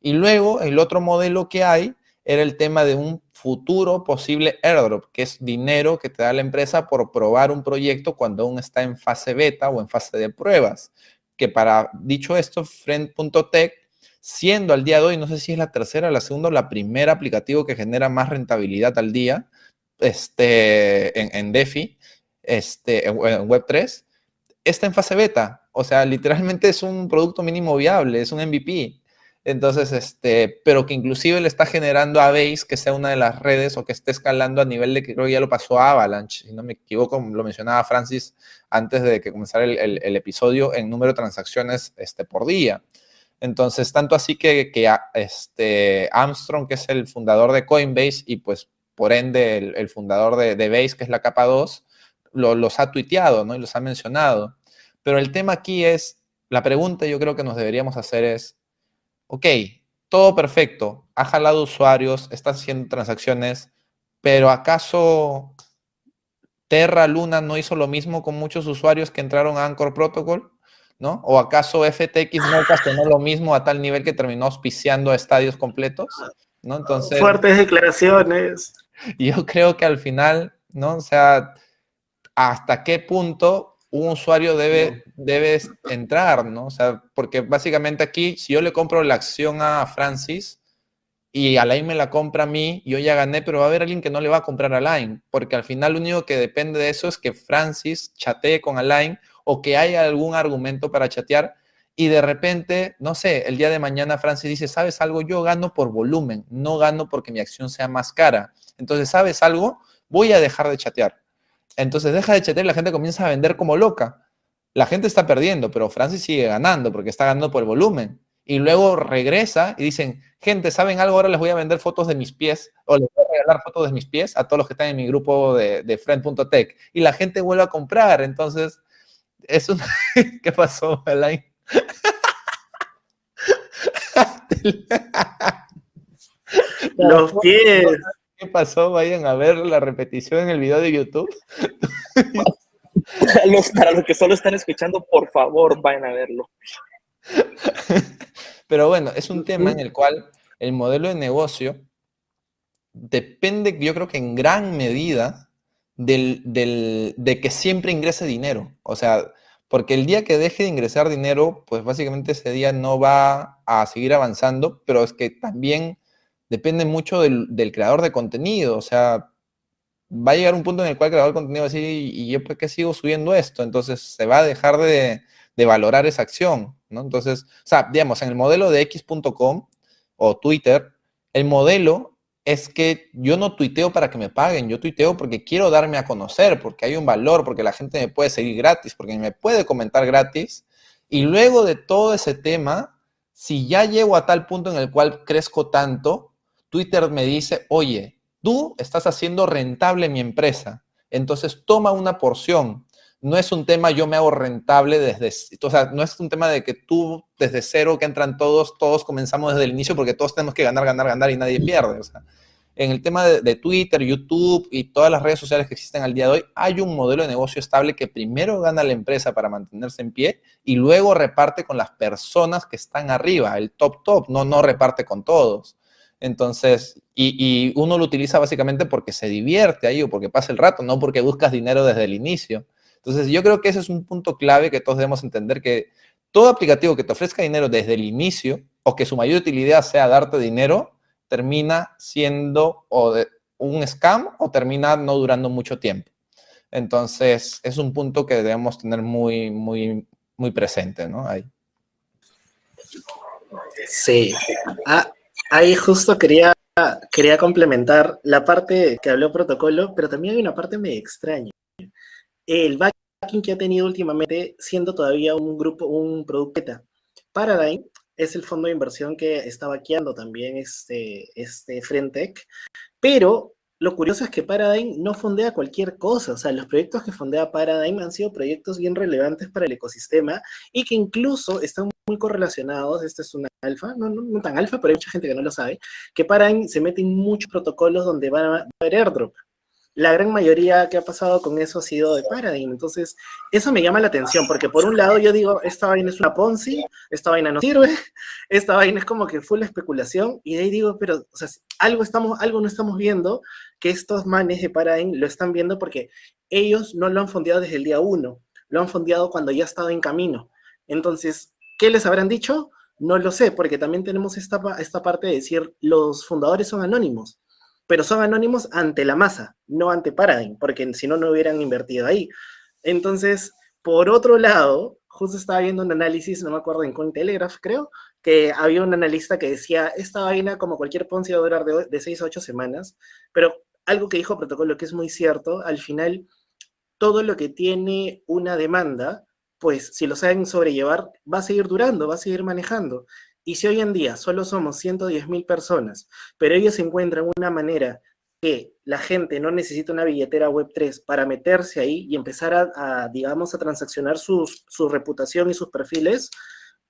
[0.00, 5.06] Y luego el otro modelo que hay era el tema de un futuro posible airdrop,
[5.12, 8.82] que es dinero que te da la empresa por probar un proyecto cuando aún está
[8.82, 10.92] en fase beta o en fase de pruebas.
[11.36, 13.81] Que para, dicho esto, Friend.tech,
[14.22, 16.68] siendo al día de hoy, no sé si es la tercera, la segunda o la
[16.68, 19.48] primera aplicativo que genera más rentabilidad al día
[19.98, 21.98] este, en, en DeFi,
[22.44, 24.04] este, en Web3,
[24.64, 25.68] está en fase beta.
[25.72, 29.00] O sea, literalmente es un producto mínimo viable, es un MVP.
[29.44, 33.40] Entonces, este, pero que inclusive le está generando a Base que sea una de las
[33.40, 35.90] redes o que esté escalando a nivel de que creo que ya lo pasó a
[35.90, 38.36] Avalanche, si no me equivoco, lo mencionaba Francis
[38.70, 42.82] antes de que comenzara el, el, el episodio en número de transacciones este, por día.
[43.42, 48.70] Entonces, tanto así que, que este, Armstrong, que es el fundador de Coinbase y pues
[48.94, 51.84] por ende el, fundador de, de, Base, que es la capa 2,
[52.34, 53.56] lo, los ha tuiteado ¿no?
[53.56, 54.56] y los ha mencionado.
[55.02, 58.56] Pero el tema aquí es, la pregunta yo creo que nos deberíamos hacer es,
[59.26, 59.46] ok,
[60.08, 63.72] todo perfecto, ha jalado usuarios, está haciendo transacciones,
[64.20, 65.56] pero ¿acaso
[66.68, 70.52] Terra Luna no hizo lo mismo con muchos usuarios que entraron a Anchor Protocol?
[71.02, 71.20] ¿No?
[71.24, 76.06] ¿O acaso FTX no ocasionó lo mismo a tal nivel que terminó auspiciando estadios completos?
[76.62, 76.76] ¿No?
[76.76, 78.72] Entonces, Fuertes declaraciones.
[79.18, 80.98] Yo creo que al final, ¿no?
[80.98, 81.54] O sea,
[82.36, 85.60] ¿hasta qué punto un usuario debe, debe
[85.90, 86.66] entrar, ¿no?
[86.66, 90.62] O sea, porque básicamente aquí, si yo le compro la acción a Francis
[91.32, 94.02] y Alain me la compra a mí, yo ya gané, pero va a haber alguien
[94.02, 96.78] que no le va a comprar a Alain, porque al final lo único que depende
[96.78, 101.54] de eso es que Francis chatee con Alain o que haya algún argumento para chatear
[101.94, 105.20] y de repente, no sé, el día de mañana Francis dice, ¿sabes algo?
[105.20, 108.52] Yo gano por volumen, no gano porque mi acción sea más cara.
[108.78, 109.78] Entonces, ¿sabes algo?
[110.08, 111.22] Voy a dejar de chatear
[111.76, 114.28] entonces deja de chatear y la gente comienza a vender como loca.
[114.74, 118.20] La gente está perdiendo, pero Francis sigue ganando porque está ganando por volumen.
[118.44, 121.16] Y luego regresa y dicen, gente, ¿saben algo?
[121.16, 123.86] Ahora les voy a vender fotos de mis pies o les voy a regalar fotos
[123.86, 126.76] de mis pies a todos los que están en mi grupo de, de friend.tech.
[126.92, 128.22] Y la gente vuelve a comprar.
[128.22, 128.80] Entonces,
[129.48, 129.80] es un...
[130.42, 131.44] ¿Qué pasó, Alain?
[136.96, 137.86] Los pies.
[138.36, 138.90] ¿Qué pasó?
[138.90, 141.28] Vayan a ver la repetición en el video de YouTube.
[143.46, 146.50] los, para los que solo están escuchando, por favor, vayan a verlo.
[148.66, 151.80] Pero bueno, es un tema en el cual el modelo de negocio
[152.92, 155.50] depende, yo creo que en gran medida,
[155.96, 158.72] del, del, de que siempre ingrese dinero.
[158.82, 159.32] O sea,
[159.68, 163.86] porque el día que deje de ingresar dinero, pues básicamente ese día no va a
[163.86, 165.98] seguir avanzando, pero es que también
[166.48, 168.76] depende mucho del, del, creador de contenido.
[168.76, 169.30] O sea,
[170.10, 171.82] va a llegar un punto en el cual el creador de contenido va a decir,
[171.84, 173.62] ¿y yo por qué sigo subiendo esto?
[173.62, 175.22] Entonces se va a dejar de,
[175.56, 177.00] de valorar esa acción, ¿no?
[177.00, 179.66] Entonces, o sea, digamos, en el modelo de x.com
[180.16, 180.92] o Twitter,
[181.32, 182.11] el modelo
[182.44, 186.04] es que yo no tuiteo para que me paguen, yo tuiteo porque quiero darme a
[186.04, 189.64] conocer, porque hay un valor, porque la gente me puede seguir gratis, porque me puede
[189.64, 190.64] comentar gratis.
[191.08, 192.98] Y luego de todo ese tema,
[193.32, 196.32] si ya llego a tal punto en el cual crezco tanto,
[196.68, 202.86] Twitter me dice, oye, tú estás haciendo rentable mi empresa, entonces toma una porción.
[203.22, 205.32] No es un tema yo me hago rentable desde,
[205.62, 209.04] o sea, no es un tema de que tú desde cero que entran todos, todos
[209.04, 212.00] comenzamos desde el inicio porque todos tenemos que ganar, ganar, ganar y nadie pierde.
[212.00, 212.22] O sea,
[212.74, 216.26] en el tema de, Twitter, YouTube y todas las redes sociales que existen al día
[216.26, 220.00] de hoy, hay un modelo de negocio estable que primero gana la empresa para mantenerse
[220.00, 224.44] en pie y luego reparte con las personas que están arriba, el top top, no,
[224.44, 225.76] no reparte con todos.
[226.18, 230.82] Entonces, y, uno lo utiliza básicamente porque se divierte ahí o porque pasa el rato,
[230.82, 232.64] no porque buscas dinero desde el inicio.
[233.04, 235.90] Entonces, yo creo que ese es un punto clave que todos debemos entender que
[236.30, 240.06] todo aplicativo que te ofrezca dinero desde el inicio o que su mayor utilidad sea
[240.06, 240.92] darte dinero,
[241.26, 243.14] termina siendo o
[243.58, 246.10] un scam o termina no durando mucho tiempo.
[246.70, 251.26] Entonces, es un punto que debemos tener muy, muy, muy presente, ¿no?
[251.26, 251.44] Ahí.
[253.86, 254.32] Sí.
[254.86, 255.12] Ah,
[255.50, 256.52] ahí justo quería,
[257.10, 261.50] quería complementar la parte que habló protocolo, pero también hay una parte medio extraña.
[262.46, 266.82] El backing que ha tenido últimamente, siendo todavía un grupo, un producto
[267.32, 267.84] Paradigm
[268.16, 272.46] es el fondo de inversión que está vaqueando también este, este Frentec,
[273.00, 277.12] pero lo curioso es que Paradigm no fondea cualquier cosa, o sea, los proyectos que
[277.12, 282.18] fondea Paradigm han sido proyectos bien relevantes para el ecosistema y que incluso están muy
[282.18, 285.42] correlacionados, este es una alfa, no, no, tan alfa, pero hay mucha gente que no
[285.42, 285.80] lo sabe,
[286.14, 289.34] que Paradigm se mete en muchos protocolos donde van a haber airdrop
[289.94, 292.72] la gran mayoría que ha pasado con eso ha sido de Paradigm.
[292.72, 293.16] Entonces,
[293.50, 296.32] eso me llama la atención, porque por un lado yo digo, esta vaina es una
[296.32, 297.88] Ponzi, esta vaina no sirve,
[298.48, 301.26] esta vaina es como que fue la especulación, y de ahí digo, pero,
[301.78, 303.42] algo, estamos, algo no estamos viendo,
[303.78, 306.08] que estos manes de Paradigm lo están viendo porque
[306.48, 309.66] ellos no lo han fondeado desde el día uno, lo han fondeado cuando ya ha
[309.66, 310.50] estado en camino.
[310.86, 312.70] Entonces, ¿qué les habrán dicho?
[312.98, 317.41] No lo sé, porque también tenemos esta, esta parte de decir, los fundadores son anónimos
[317.92, 322.06] pero son anónimos ante la masa, no ante Paradigm, porque si no, no hubieran invertido
[322.06, 322.30] ahí.
[322.82, 323.52] Entonces,
[323.82, 327.90] por otro lado, justo estaba viendo un análisis, no me acuerdo en Cointelegraph, creo,
[328.22, 331.84] que había un analista que decía, esta vaina, como cualquier Ponzi, va a durar de,
[331.84, 332.96] de 6 a 8 semanas,
[333.30, 336.26] pero algo que dijo Protocolo que es muy cierto, al final,
[336.96, 339.26] todo lo que tiene una demanda,
[339.58, 343.04] pues si lo saben sobrellevar, va a seguir durando, va a seguir manejando.
[343.44, 348.00] Y si hoy en día solo somos 110 mil personas, pero ellos encuentran una manera
[348.40, 353.54] que la gente no necesita una billetera Web3 para meterse ahí y empezar a, digamos,
[353.54, 354.44] a transaccionar su
[354.88, 356.30] reputación y sus perfiles,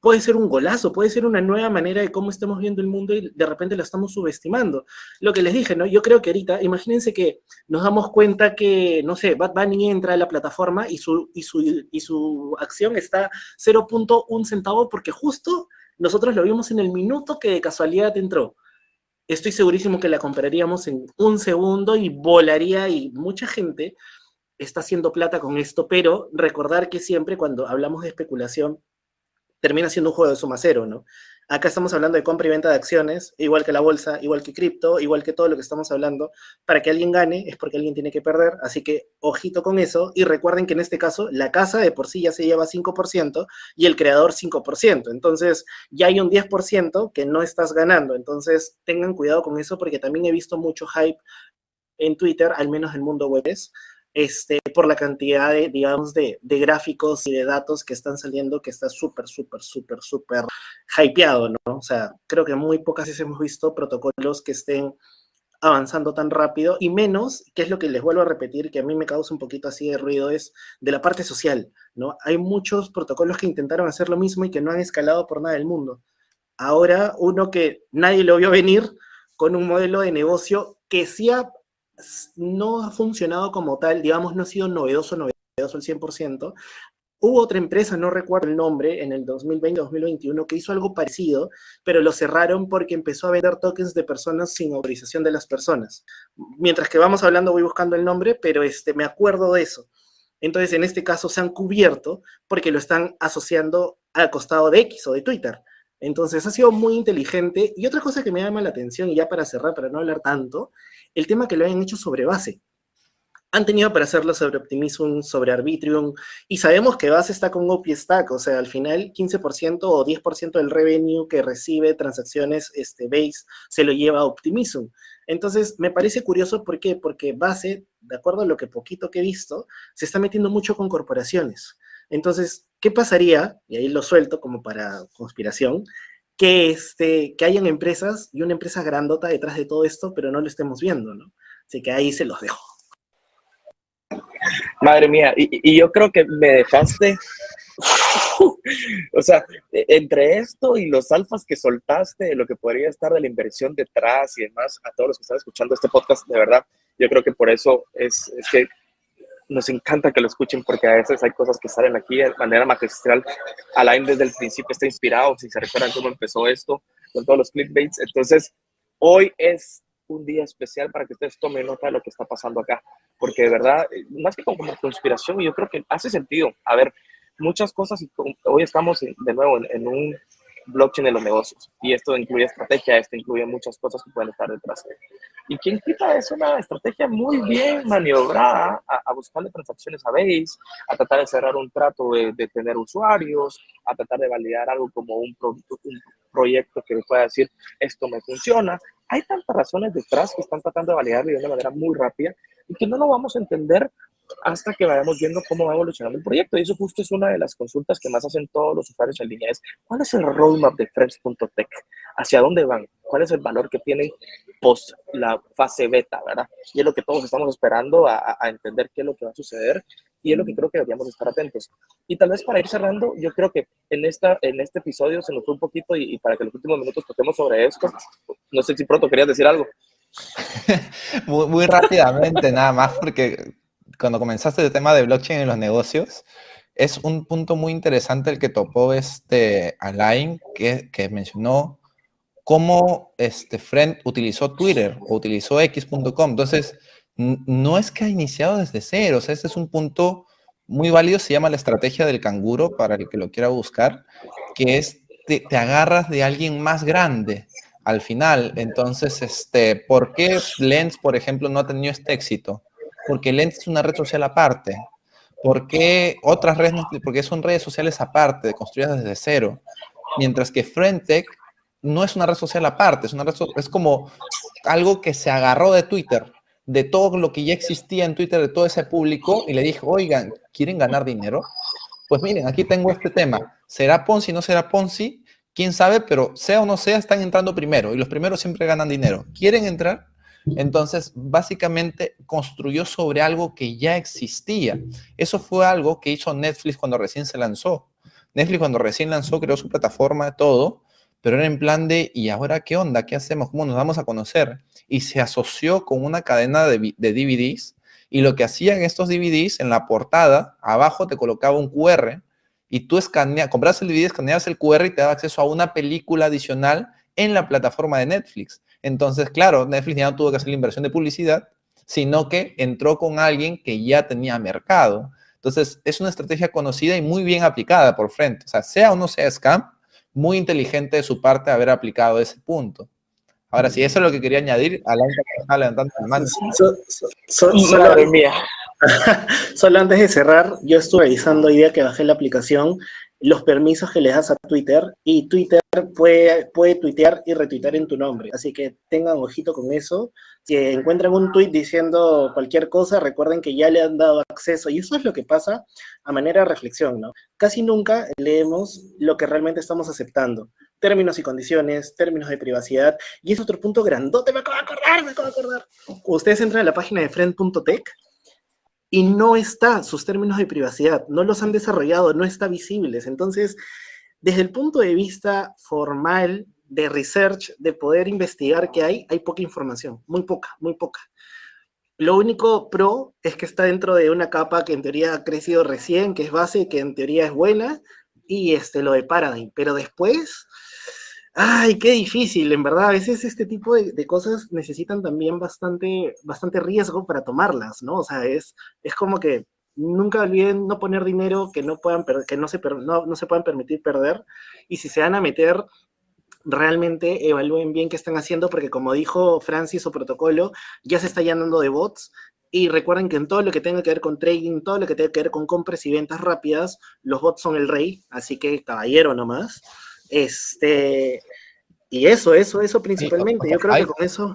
[0.02, 3.14] puede ser un golazo, puede ser una nueva manera de cómo estamos viendo el mundo
[3.14, 4.84] y de repente lo estamos subestimando.
[5.20, 5.86] Lo que les dije, ¿no?
[5.86, 10.14] Yo creo que ahorita, imagínense que nos damos cuenta que, no sé, Bad Bunny entra
[10.14, 13.30] a la plataforma y su, y su, y su acción está
[13.64, 15.68] 0.1 centavo porque justo
[16.02, 18.56] nosotros lo vimos en el minuto que de casualidad entró.
[19.28, 23.94] Estoy segurísimo que la compraríamos en un segundo y volaría y mucha gente
[24.58, 28.82] está haciendo plata con esto, pero recordar que siempre cuando hablamos de especulación
[29.60, 31.04] termina siendo un juego de suma cero, ¿no?
[31.48, 34.54] Acá estamos hablando de compra y venta de acciones, igual que la bolsa, igual que
[34.54, 36.30] cripto, igual que todo lo que estamos hablando.
[36.64, 40.12] Para que alguien gane es porque alguien tiene que perder, así que ojito con eso
[40.14, 43.46] y recuerden que en este caso la casa de por sí ya se lleva 5%
[43.76, 45.10] y el creador 5%.
[45.10, 48.14] Entonces ya hay un 10% que no estás ganando.
[48.14, 51.18] Entonces tengan cuidado con eso porque también he visto mucho hype
[51.98, 53.42] en Twitter, al menos en mundo web,
[54.14, 58.70] este, por la cantidad de, digamos, de, gráficos y de datos que están saliendo, que
[58.70, 60.44] está súper, súper, súper, súper
[60.96, 61.58] hypeado, ¿no?
[61.64, 64.94] O sea, creo que muy pocas veces hemos visto protocolos que estén
[65.62, 68.82] avanzando tan rápido y menos, que es lo que les vuelvo a repetir, que a
[68.82, 72.16] mí me causa un poquito así de ruido, es de la parte social, ¿no?
[72.24, 75.54] Hay muchos protocolos que intentaron hacer lo mismo y que no han escalado por nada
[75.54, 76.02] del mundo.
[76.56, 78.96] Ahora, uno que nadie lo vio venir
[79.36, 81.50] con un modelo de negocio que sí ha
[82.36, 86.54] no ha funcionado como tal, digamos, no ha sido novedoso, novedoso al 100%.
[87.24, 91.50] Hubo otra empresa, no recuerdo el nombre, en el 2020-2021 que hizo algo parecido,
[91.84, 96.04] pero lo cerraron porque empezó a vender tokens de personas sin autorización de las personas.
[96.58, 99.86] Mientras que vamos hablando, voy buscando el nombre, pero este, me acuerdo de eso.
[100.40, 105.06] Entonces, en este caso, se han cubierto porque lo están asociando al costado de X
[105.06, 105.62] o de Twitter.
[106.02, 107.72] Entonces, ha sido muy inteligente.
[107.76, 110.20] Y otra cosa que me llama la atención, y ya para cerrar, para no hablar
[110.20, 110.72] tanto,
[111.14, 112.60] el tema que lo hayan hecho sobre base.
[113.52, 116.12] Han tenido para hacerlo sobre Optimism, sobre Arbitrium,
[116.48, 120.70] y sabemos que base está con OP-Stack, o sea, al final 15% o 10% del
[120.70, 124.86] revenue que recibe transacciones este, Base se lo lleva a Optimism.
[125.28, 126.96] Entonces, me parece curioso, ¿por qué?
[126.96, 130.74] Porque base, de acuerdo a lo que poquito que he visto, se está metiendo mucho
[130.74, 131.78] con corporaciones.
[132.10, 133.56] Entonces, ¿qué pasaría?
[133.68, 135.84] Y ahí lo suelto como para conspiración,
[136.36, 140.40] que, este, que hayan empresas y una empresa grandota detrás de todo esto, pero no
[140.40, 141.32] lo estemos viendo, ¿no?
[141.66, 142.60] Así que ahí se los dejo.
[144.82, 147.16] Madre mía, y, yo creo que me dejaste
[149.12, 153.20] o sea, e, entre esto y los alfas que soltaste, lo que podría estar de
[153.20, 156.66] la inversión detrás y demás, a todos los que están escuchando este podcast, de verdad,
[156.98, 158.66] yo creo que por eso es, es que
[159.52, 162.64] nos encanta que lo escuchen porque a veces hay cosas que salen aquí de manera
[162.64, 163.24] magistral.
[163.74, 166.82] Alain desde el principio está inspirado, si se recuerdan cómo empezó esto,
[167.12, 168.00] con todos los clickbaits.
[168.00, 168.52] Entonces,
[168.98, 172.60] hoy es un día especial para que ustedes tomen nota de lo que está pasando
[172.60, 172.82] acá,
[173.18, 176.52] porque de verdad, más que como conspiración, yo creo que hace sentido.
[176.64, 176.92] A ver,
[177.38, 178.10] muchas cosas, y
[178.44, 180.14] hoy estamos de nuevo en, un
[180.66, 184.48] blockchain de los negocios, y esto incluye estrategia, esto incluye muchas cosas que pueden estar
[184.48, 184.84] detrás.
[185.48, 190.56] Y quien quita es una estrategia muy bien maniobrada a, buscarle transacciones a Base,
[190.88, 195.16] a tratar de cerrar un trato de, tener usuarios, a tratar de validar algo como
[195.16, 198.78] un, producto, un proyecto que pueda decir esto me funciona.
[199.08, 202.32] Hay tantas razones detrás que están tratando de validar de una manera muy rápida
[202.68, 203.90] y que no lo vamos a entender
[204.44, 206.58] hasta que vayamos viendo cómo va evolucionando el proyecto.
[206.58, 209.28] Y eso justo es una de las consultas que más hacen todos los usuarios en
[209.28, 211.68] línea, es ¿cuál es el roadmap de Friends.tech?
[212.16, 212.86] ¿Hacia dónde van?
[213.00, 214.10] ¿Cuál es el valor que tienen
[214.60, 216.46] post la fase beta, verdad?
[216.74, 219.30] Y es lo que todos estamos esperando a, a entender qué es lo que va
[219.30, 219.84] a suceder
[220.22, 221.70] y es lo que creo que deberíamos estar atentos.
[222.06, 225.34] Y tal vez para ir cerrando, yo creo que en, esta, en este episodio se
[225.34, 227.88] nos fue un poquito y, para que los últimos minutos toquemos sobre esto,
[228.52, 229.66] no sé si pronto querías decir algo.
[231.26, 233.54] muy, muy rápidamente, nada más, porque
[233.98, 236.24] cuando comenzaste el tema de blockchain en los negocios,
[236.74, 241.80] es un punto muy interesante el que topó este Alain, que, mencionó
[242.44, 246.30] cómo este Friend utilizó Twitter o utilizó x.com.
[246.30, 246.78] Entonces,
[247.16, 250.26] no es que ha iniciado desde cero, o sea, este es un punto
[250.66, 254.04] muy válido, se llama la estrategia del canguro, para el que lo quiera buscar,
[254.54, 257.46] que es te, agarras de alguien más grande
[257.84, 258.54] al final.
[258.56, 262.62] Entonces, este, ¿por qué Lens, por ejemplo, no ha tenido este éxito?
[263.06, 264.76] Porque Lens es una red social aparte.
[265.42, 265.66] ¿Por
[266.22, 266.74] otras redes?
[267.02, 269.60] Porque son redes sociales aparte, construidas desde cero.
[270.18, 271.26] Mientras que Frentech
[271.82, 274.12] no es una red social aparte, es, una red es como
[274.64, 276.32] algo que se agarró de Twitter
[276.66, 279.80] de todo lo que ya existía en Twitter, de todo ese público, y le dije,
[279.82, 281.42] oigan, ¿quieren ganar dinero?
[282.08, 283.58] Pues miren, aquí tengo este tema.
[283.66, 285.24] ¿Será Ponzi, no será Ponzi?
[285.54, 286.00] ¿Quién sabe?
[286.00, 289.26] Pero sea o no sea, están entrando primero, y los primeros siempre ganan dinero.
[289.34, 290.06] ¿Quieren entrar?
[290.56, 294.80] Entonces, básicamente construyó sobre algo que ya existía.
[295.16, 297.88] Eso fue algo que hizo Netflix cuando recién se lanzó.
[298.34, 300.82] Netflix cuando recién lanzó creó su plataforma, todo,
[301.20, 303.06] pero era en plan de, ¿y ahora qué onda?
[303.06, 303.50] ¿Qué hacemos?
[303.50, 304.60] ¿Cómo nos vamos a conocer?
[304.88, 307.76] Y se asoció con una cadena de, DVDs
[308.10, 312.22] y lo que hacían estos DVDs en la portada, abajo te colocaba un QR
[312.68, 315.72] y tú escaneas, compras el DVD, escaneabas el QR y te daba acceso a una
[315.74, 318.61] película adicional en la plataforma de Netflix.
[318.82, 321.48] Entonces, claro, Netflix ya no tuvo que hacer la inversión de publicidad,
[321.86, 325.10] sino que entró con alguien que ya tenía mercado.
[325.36, 328.44] Entonces, es una estrategia conocida y muy bien aplicada por frente.
[328.46, 329.70] O sea, sea o no sea scam,
[330.12, 332.88] muy inteligente de su parte haber aplicado ese punto.
[333.50, 336.26] Ahora, si eso es lo que quería añadir, Alain está levantando la mano.
[339.54, 342.78] solo antes de cerrar, yo estuve revisando hoy día que bajé la aplicación
[343.22, 345.60] los permisos que le das a Twitter y Twitter
[345.94, 348.30] puede, puede tuitear y retuitear en tu nombre.
[348.32, 350.12] Así que tengan ojito con eso.
[350.42, 354.68] Si encuentran un tweet diciendo cualquier cosa, recuerden que ya le han dado acceso.
[354.70, 355.64] Y eso es lo que pasa
[356.02, 357.12] a manera de reflexión, ¿no?
[357.36, 360.50] Casi nunca leemos lo que realmente estamos aceptando.
[360.80, 362.98] Términos y condiciones, términos de privacidad.
[363.22, 365.66] Y es otro punto grandote, me acabo de acordar, me acabo de acordar.
[366.06, 367.84] Ustedes entran a la página de friend.tech
[368.94, 373.06] y no está sus términos de privacidad, no los han desarrollado, no está visibles.
[373.06, 373.56] Entonces,
[374.20, 379.40] desde el punto de vista formal de research, de poder investigar qué hay, hay poca
[379.40, 381.00] información, muy poca, muy poca.
[381.96, 385.64] Lo único pro es que está dentro de una capa que en teoría ha crecido
[385.64, 387.80] recién, que es base, que en teoría es buena,
[388.26, 389.52] y este, lo de Paradigm.
[389.54, 390.46] Pero después,
[391.34, 392.88] Ay, qué difícil, en verdad.
[392.88, 397.96] A veces este tipo de, cosas necesitan también bastante, bastante riesgo para tomarlas, ¿no?
[397.96, 402.36] O sea, es, es como que nunca olviden no poner dinero que no puedan que
[402.36, 404.24] no se, no, no se puedan permitir perder.
[404.68, 405.64] Y si se van a meter,
[406.44, 410.52] realmente evalúen bien qué están haciendo, porque como dijo Francis o protocolo,
[410.84, 412.12] ya se está llenando de bots.
[412.50, 414.94] Y recuerden que en todo lo que tenga que ver con trading, todo lo que
[414.94, 418.62] tenga que ver con compras y ventas rápidas, los bots son el rey, así que
[418.62, 419.62] caballero nomás.
[420.12, 421.22] Este,
[421.88, 423.50] y eso, eso, eso principalmente.
[423.50, 424.32] Yo creo que con eso.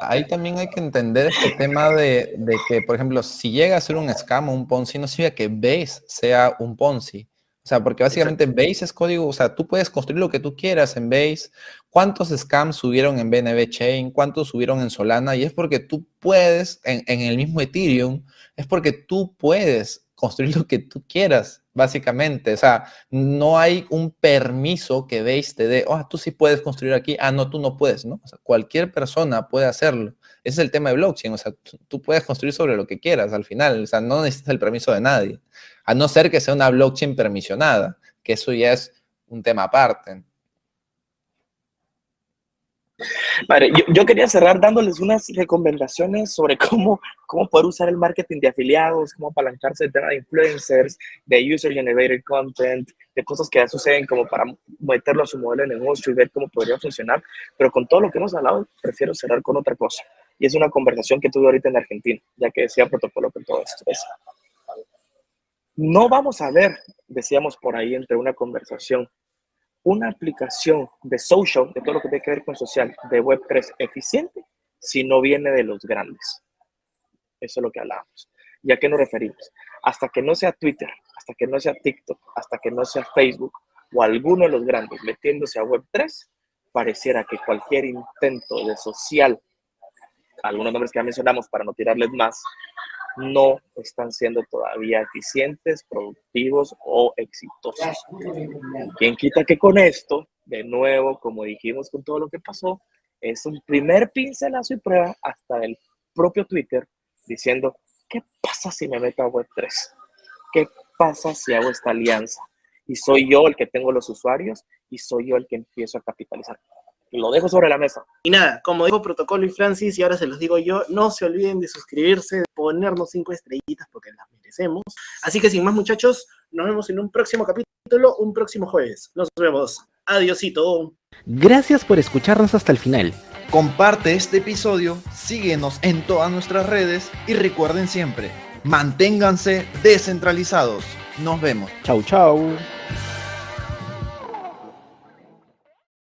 [0.00, 3.80] Ahí también hay que entender este tema de, de, que, por ejemplo, si llega a
[3.80, 7.28] ser un scam o un Ponzi, no significa que Base sea un Ponzi.
[7.64, 10.54] O sea, porque básicamente Base es código, o sea, tú puedes construir lo que tú
[10.54, 11.50] quieras en Base.
[11.90, 14.10] ¿Cuántos scams subieron en BNB Chain?
[14.10, 15.34] ¿Cuántos subieron en Solana?
[15.34, 18.22] Y es porque tú puedes, en, en el mismo Ethereum,
[18.54, 22.54] es porque tú puedes construir lo que tú quieras básicamente.
[22.54, 26.94] O sea, no hay un permiso que Base te dé, oh, tú sí puedes construir
[26.94, 28.20] aquí, ah, no, tú no puedes, ¿no?
[28.24, 30.14] O sea, cualquier persona puede hacerlo.
[30.42, 31.52] Ese es el tema de blockchain, o sea,
[31.86, 34.92] tú puedes construir sobre lo que quieras al final, o sea, no necesitas el permiso
[34.92, 35.40] de nadie,
[35.84, 38.92] a no ser que sea una blockchain permisionada, que eso ya es
[39.26, 40.24] un tema aparte.
[43.46, 48.48] Vale, yo, quería cerrar dándoles unas recomendaciones sobre cómo, cómo poder usar el marketing de
[48.48, 54.06] afiliados, cómo apalancarse tema de influencers, de user generated content, de cosas que ya suceden
[54.06, 54.44] como para
[54.78, 57.22] meterlo a su modelo de negocio y ver cómo podría funcionar.
[57.58, 60.02] Pero con todo lo que hemos hablado, prefiero cerrar con otra cosa.
[60.38, 63.62] Y es una conversación que tuve ahorita en Argentina, ya que decía protocolo con todo
[63.62, 63.84] esto.
[65.76, 69.08] no vamos a ver, decíamos por ahí entre una conversación,
[69.86, 73.76] una aplicación de social, de todo lo que tiene que ver con social, de Web3
[73.78, 74.44] eficiente,
[74.80, 76.42] si no viene de los grandes.
[77.40, 78.28] Eso es lo que hablábamos.
[78.64, 79.52] ¿Y a qué nos referimos?
[79.84, 83.52] Hasta que no sea Twitter, hasta que no sea TikTok, hasta que no sea Facebook
[83.94, 86.30] o alguno de los grandes metiéndose a Web3,
[86.72, 89.40] pareciera que cualquier intento de social,
[90.42, 92.42] algunos nombres que ya mencionamos para no tirarles más,
[93.16, 97.96] no están siendo todavía eficientes, productivos o exitosos.
[98.98, 102.80] ¿Quién quita que con esto, de nuevo, como dijimos con todo lo que pasó,
[103.20, 105.78] es un primer pincelazo y prueba hasta el
[106.14, 106.86] propio Twitter
[107.26, 107.76] diciendo,
[108.08, 109.68] ¿qué pasa si me meto a Web3?
[110.52, 112.40] ¿Qué pasa si hago esta alianza?
[112.86, 116.02] Y soy yo el que tengo los usuarios y soy yo el que empiezo a
[116.02, 116.58] capitalizar
[117.12, 118.04] lo dejo sobre la mesa.
[118.22, 121.24] Y nada, como dijo Protocolo y Francis, y ahora se los digo yo, no se
[121.24, 124.82] olviden de suscribirse, de ponernos cinco estrellitas porque las merecemos.
[125.22, 129.10] Así que sin más muchachos, nos vemos en un próximo capítulo, un próximo jueves.
[129.14, 129.84] Nos vemos.
[130.06, 130.94] Adiosito.
[131.24, 133.12] Gracias por escucharnos hasta el final.
[133.50, 138.30] Comparte este episodio, síguenos en todas nuestras redes y recuerden siempre,
[138.64, 140.84] manténganse descentralizados.
[141.18, 141.70] Nos vemos.
[141.82, 142.56] Chau, chau.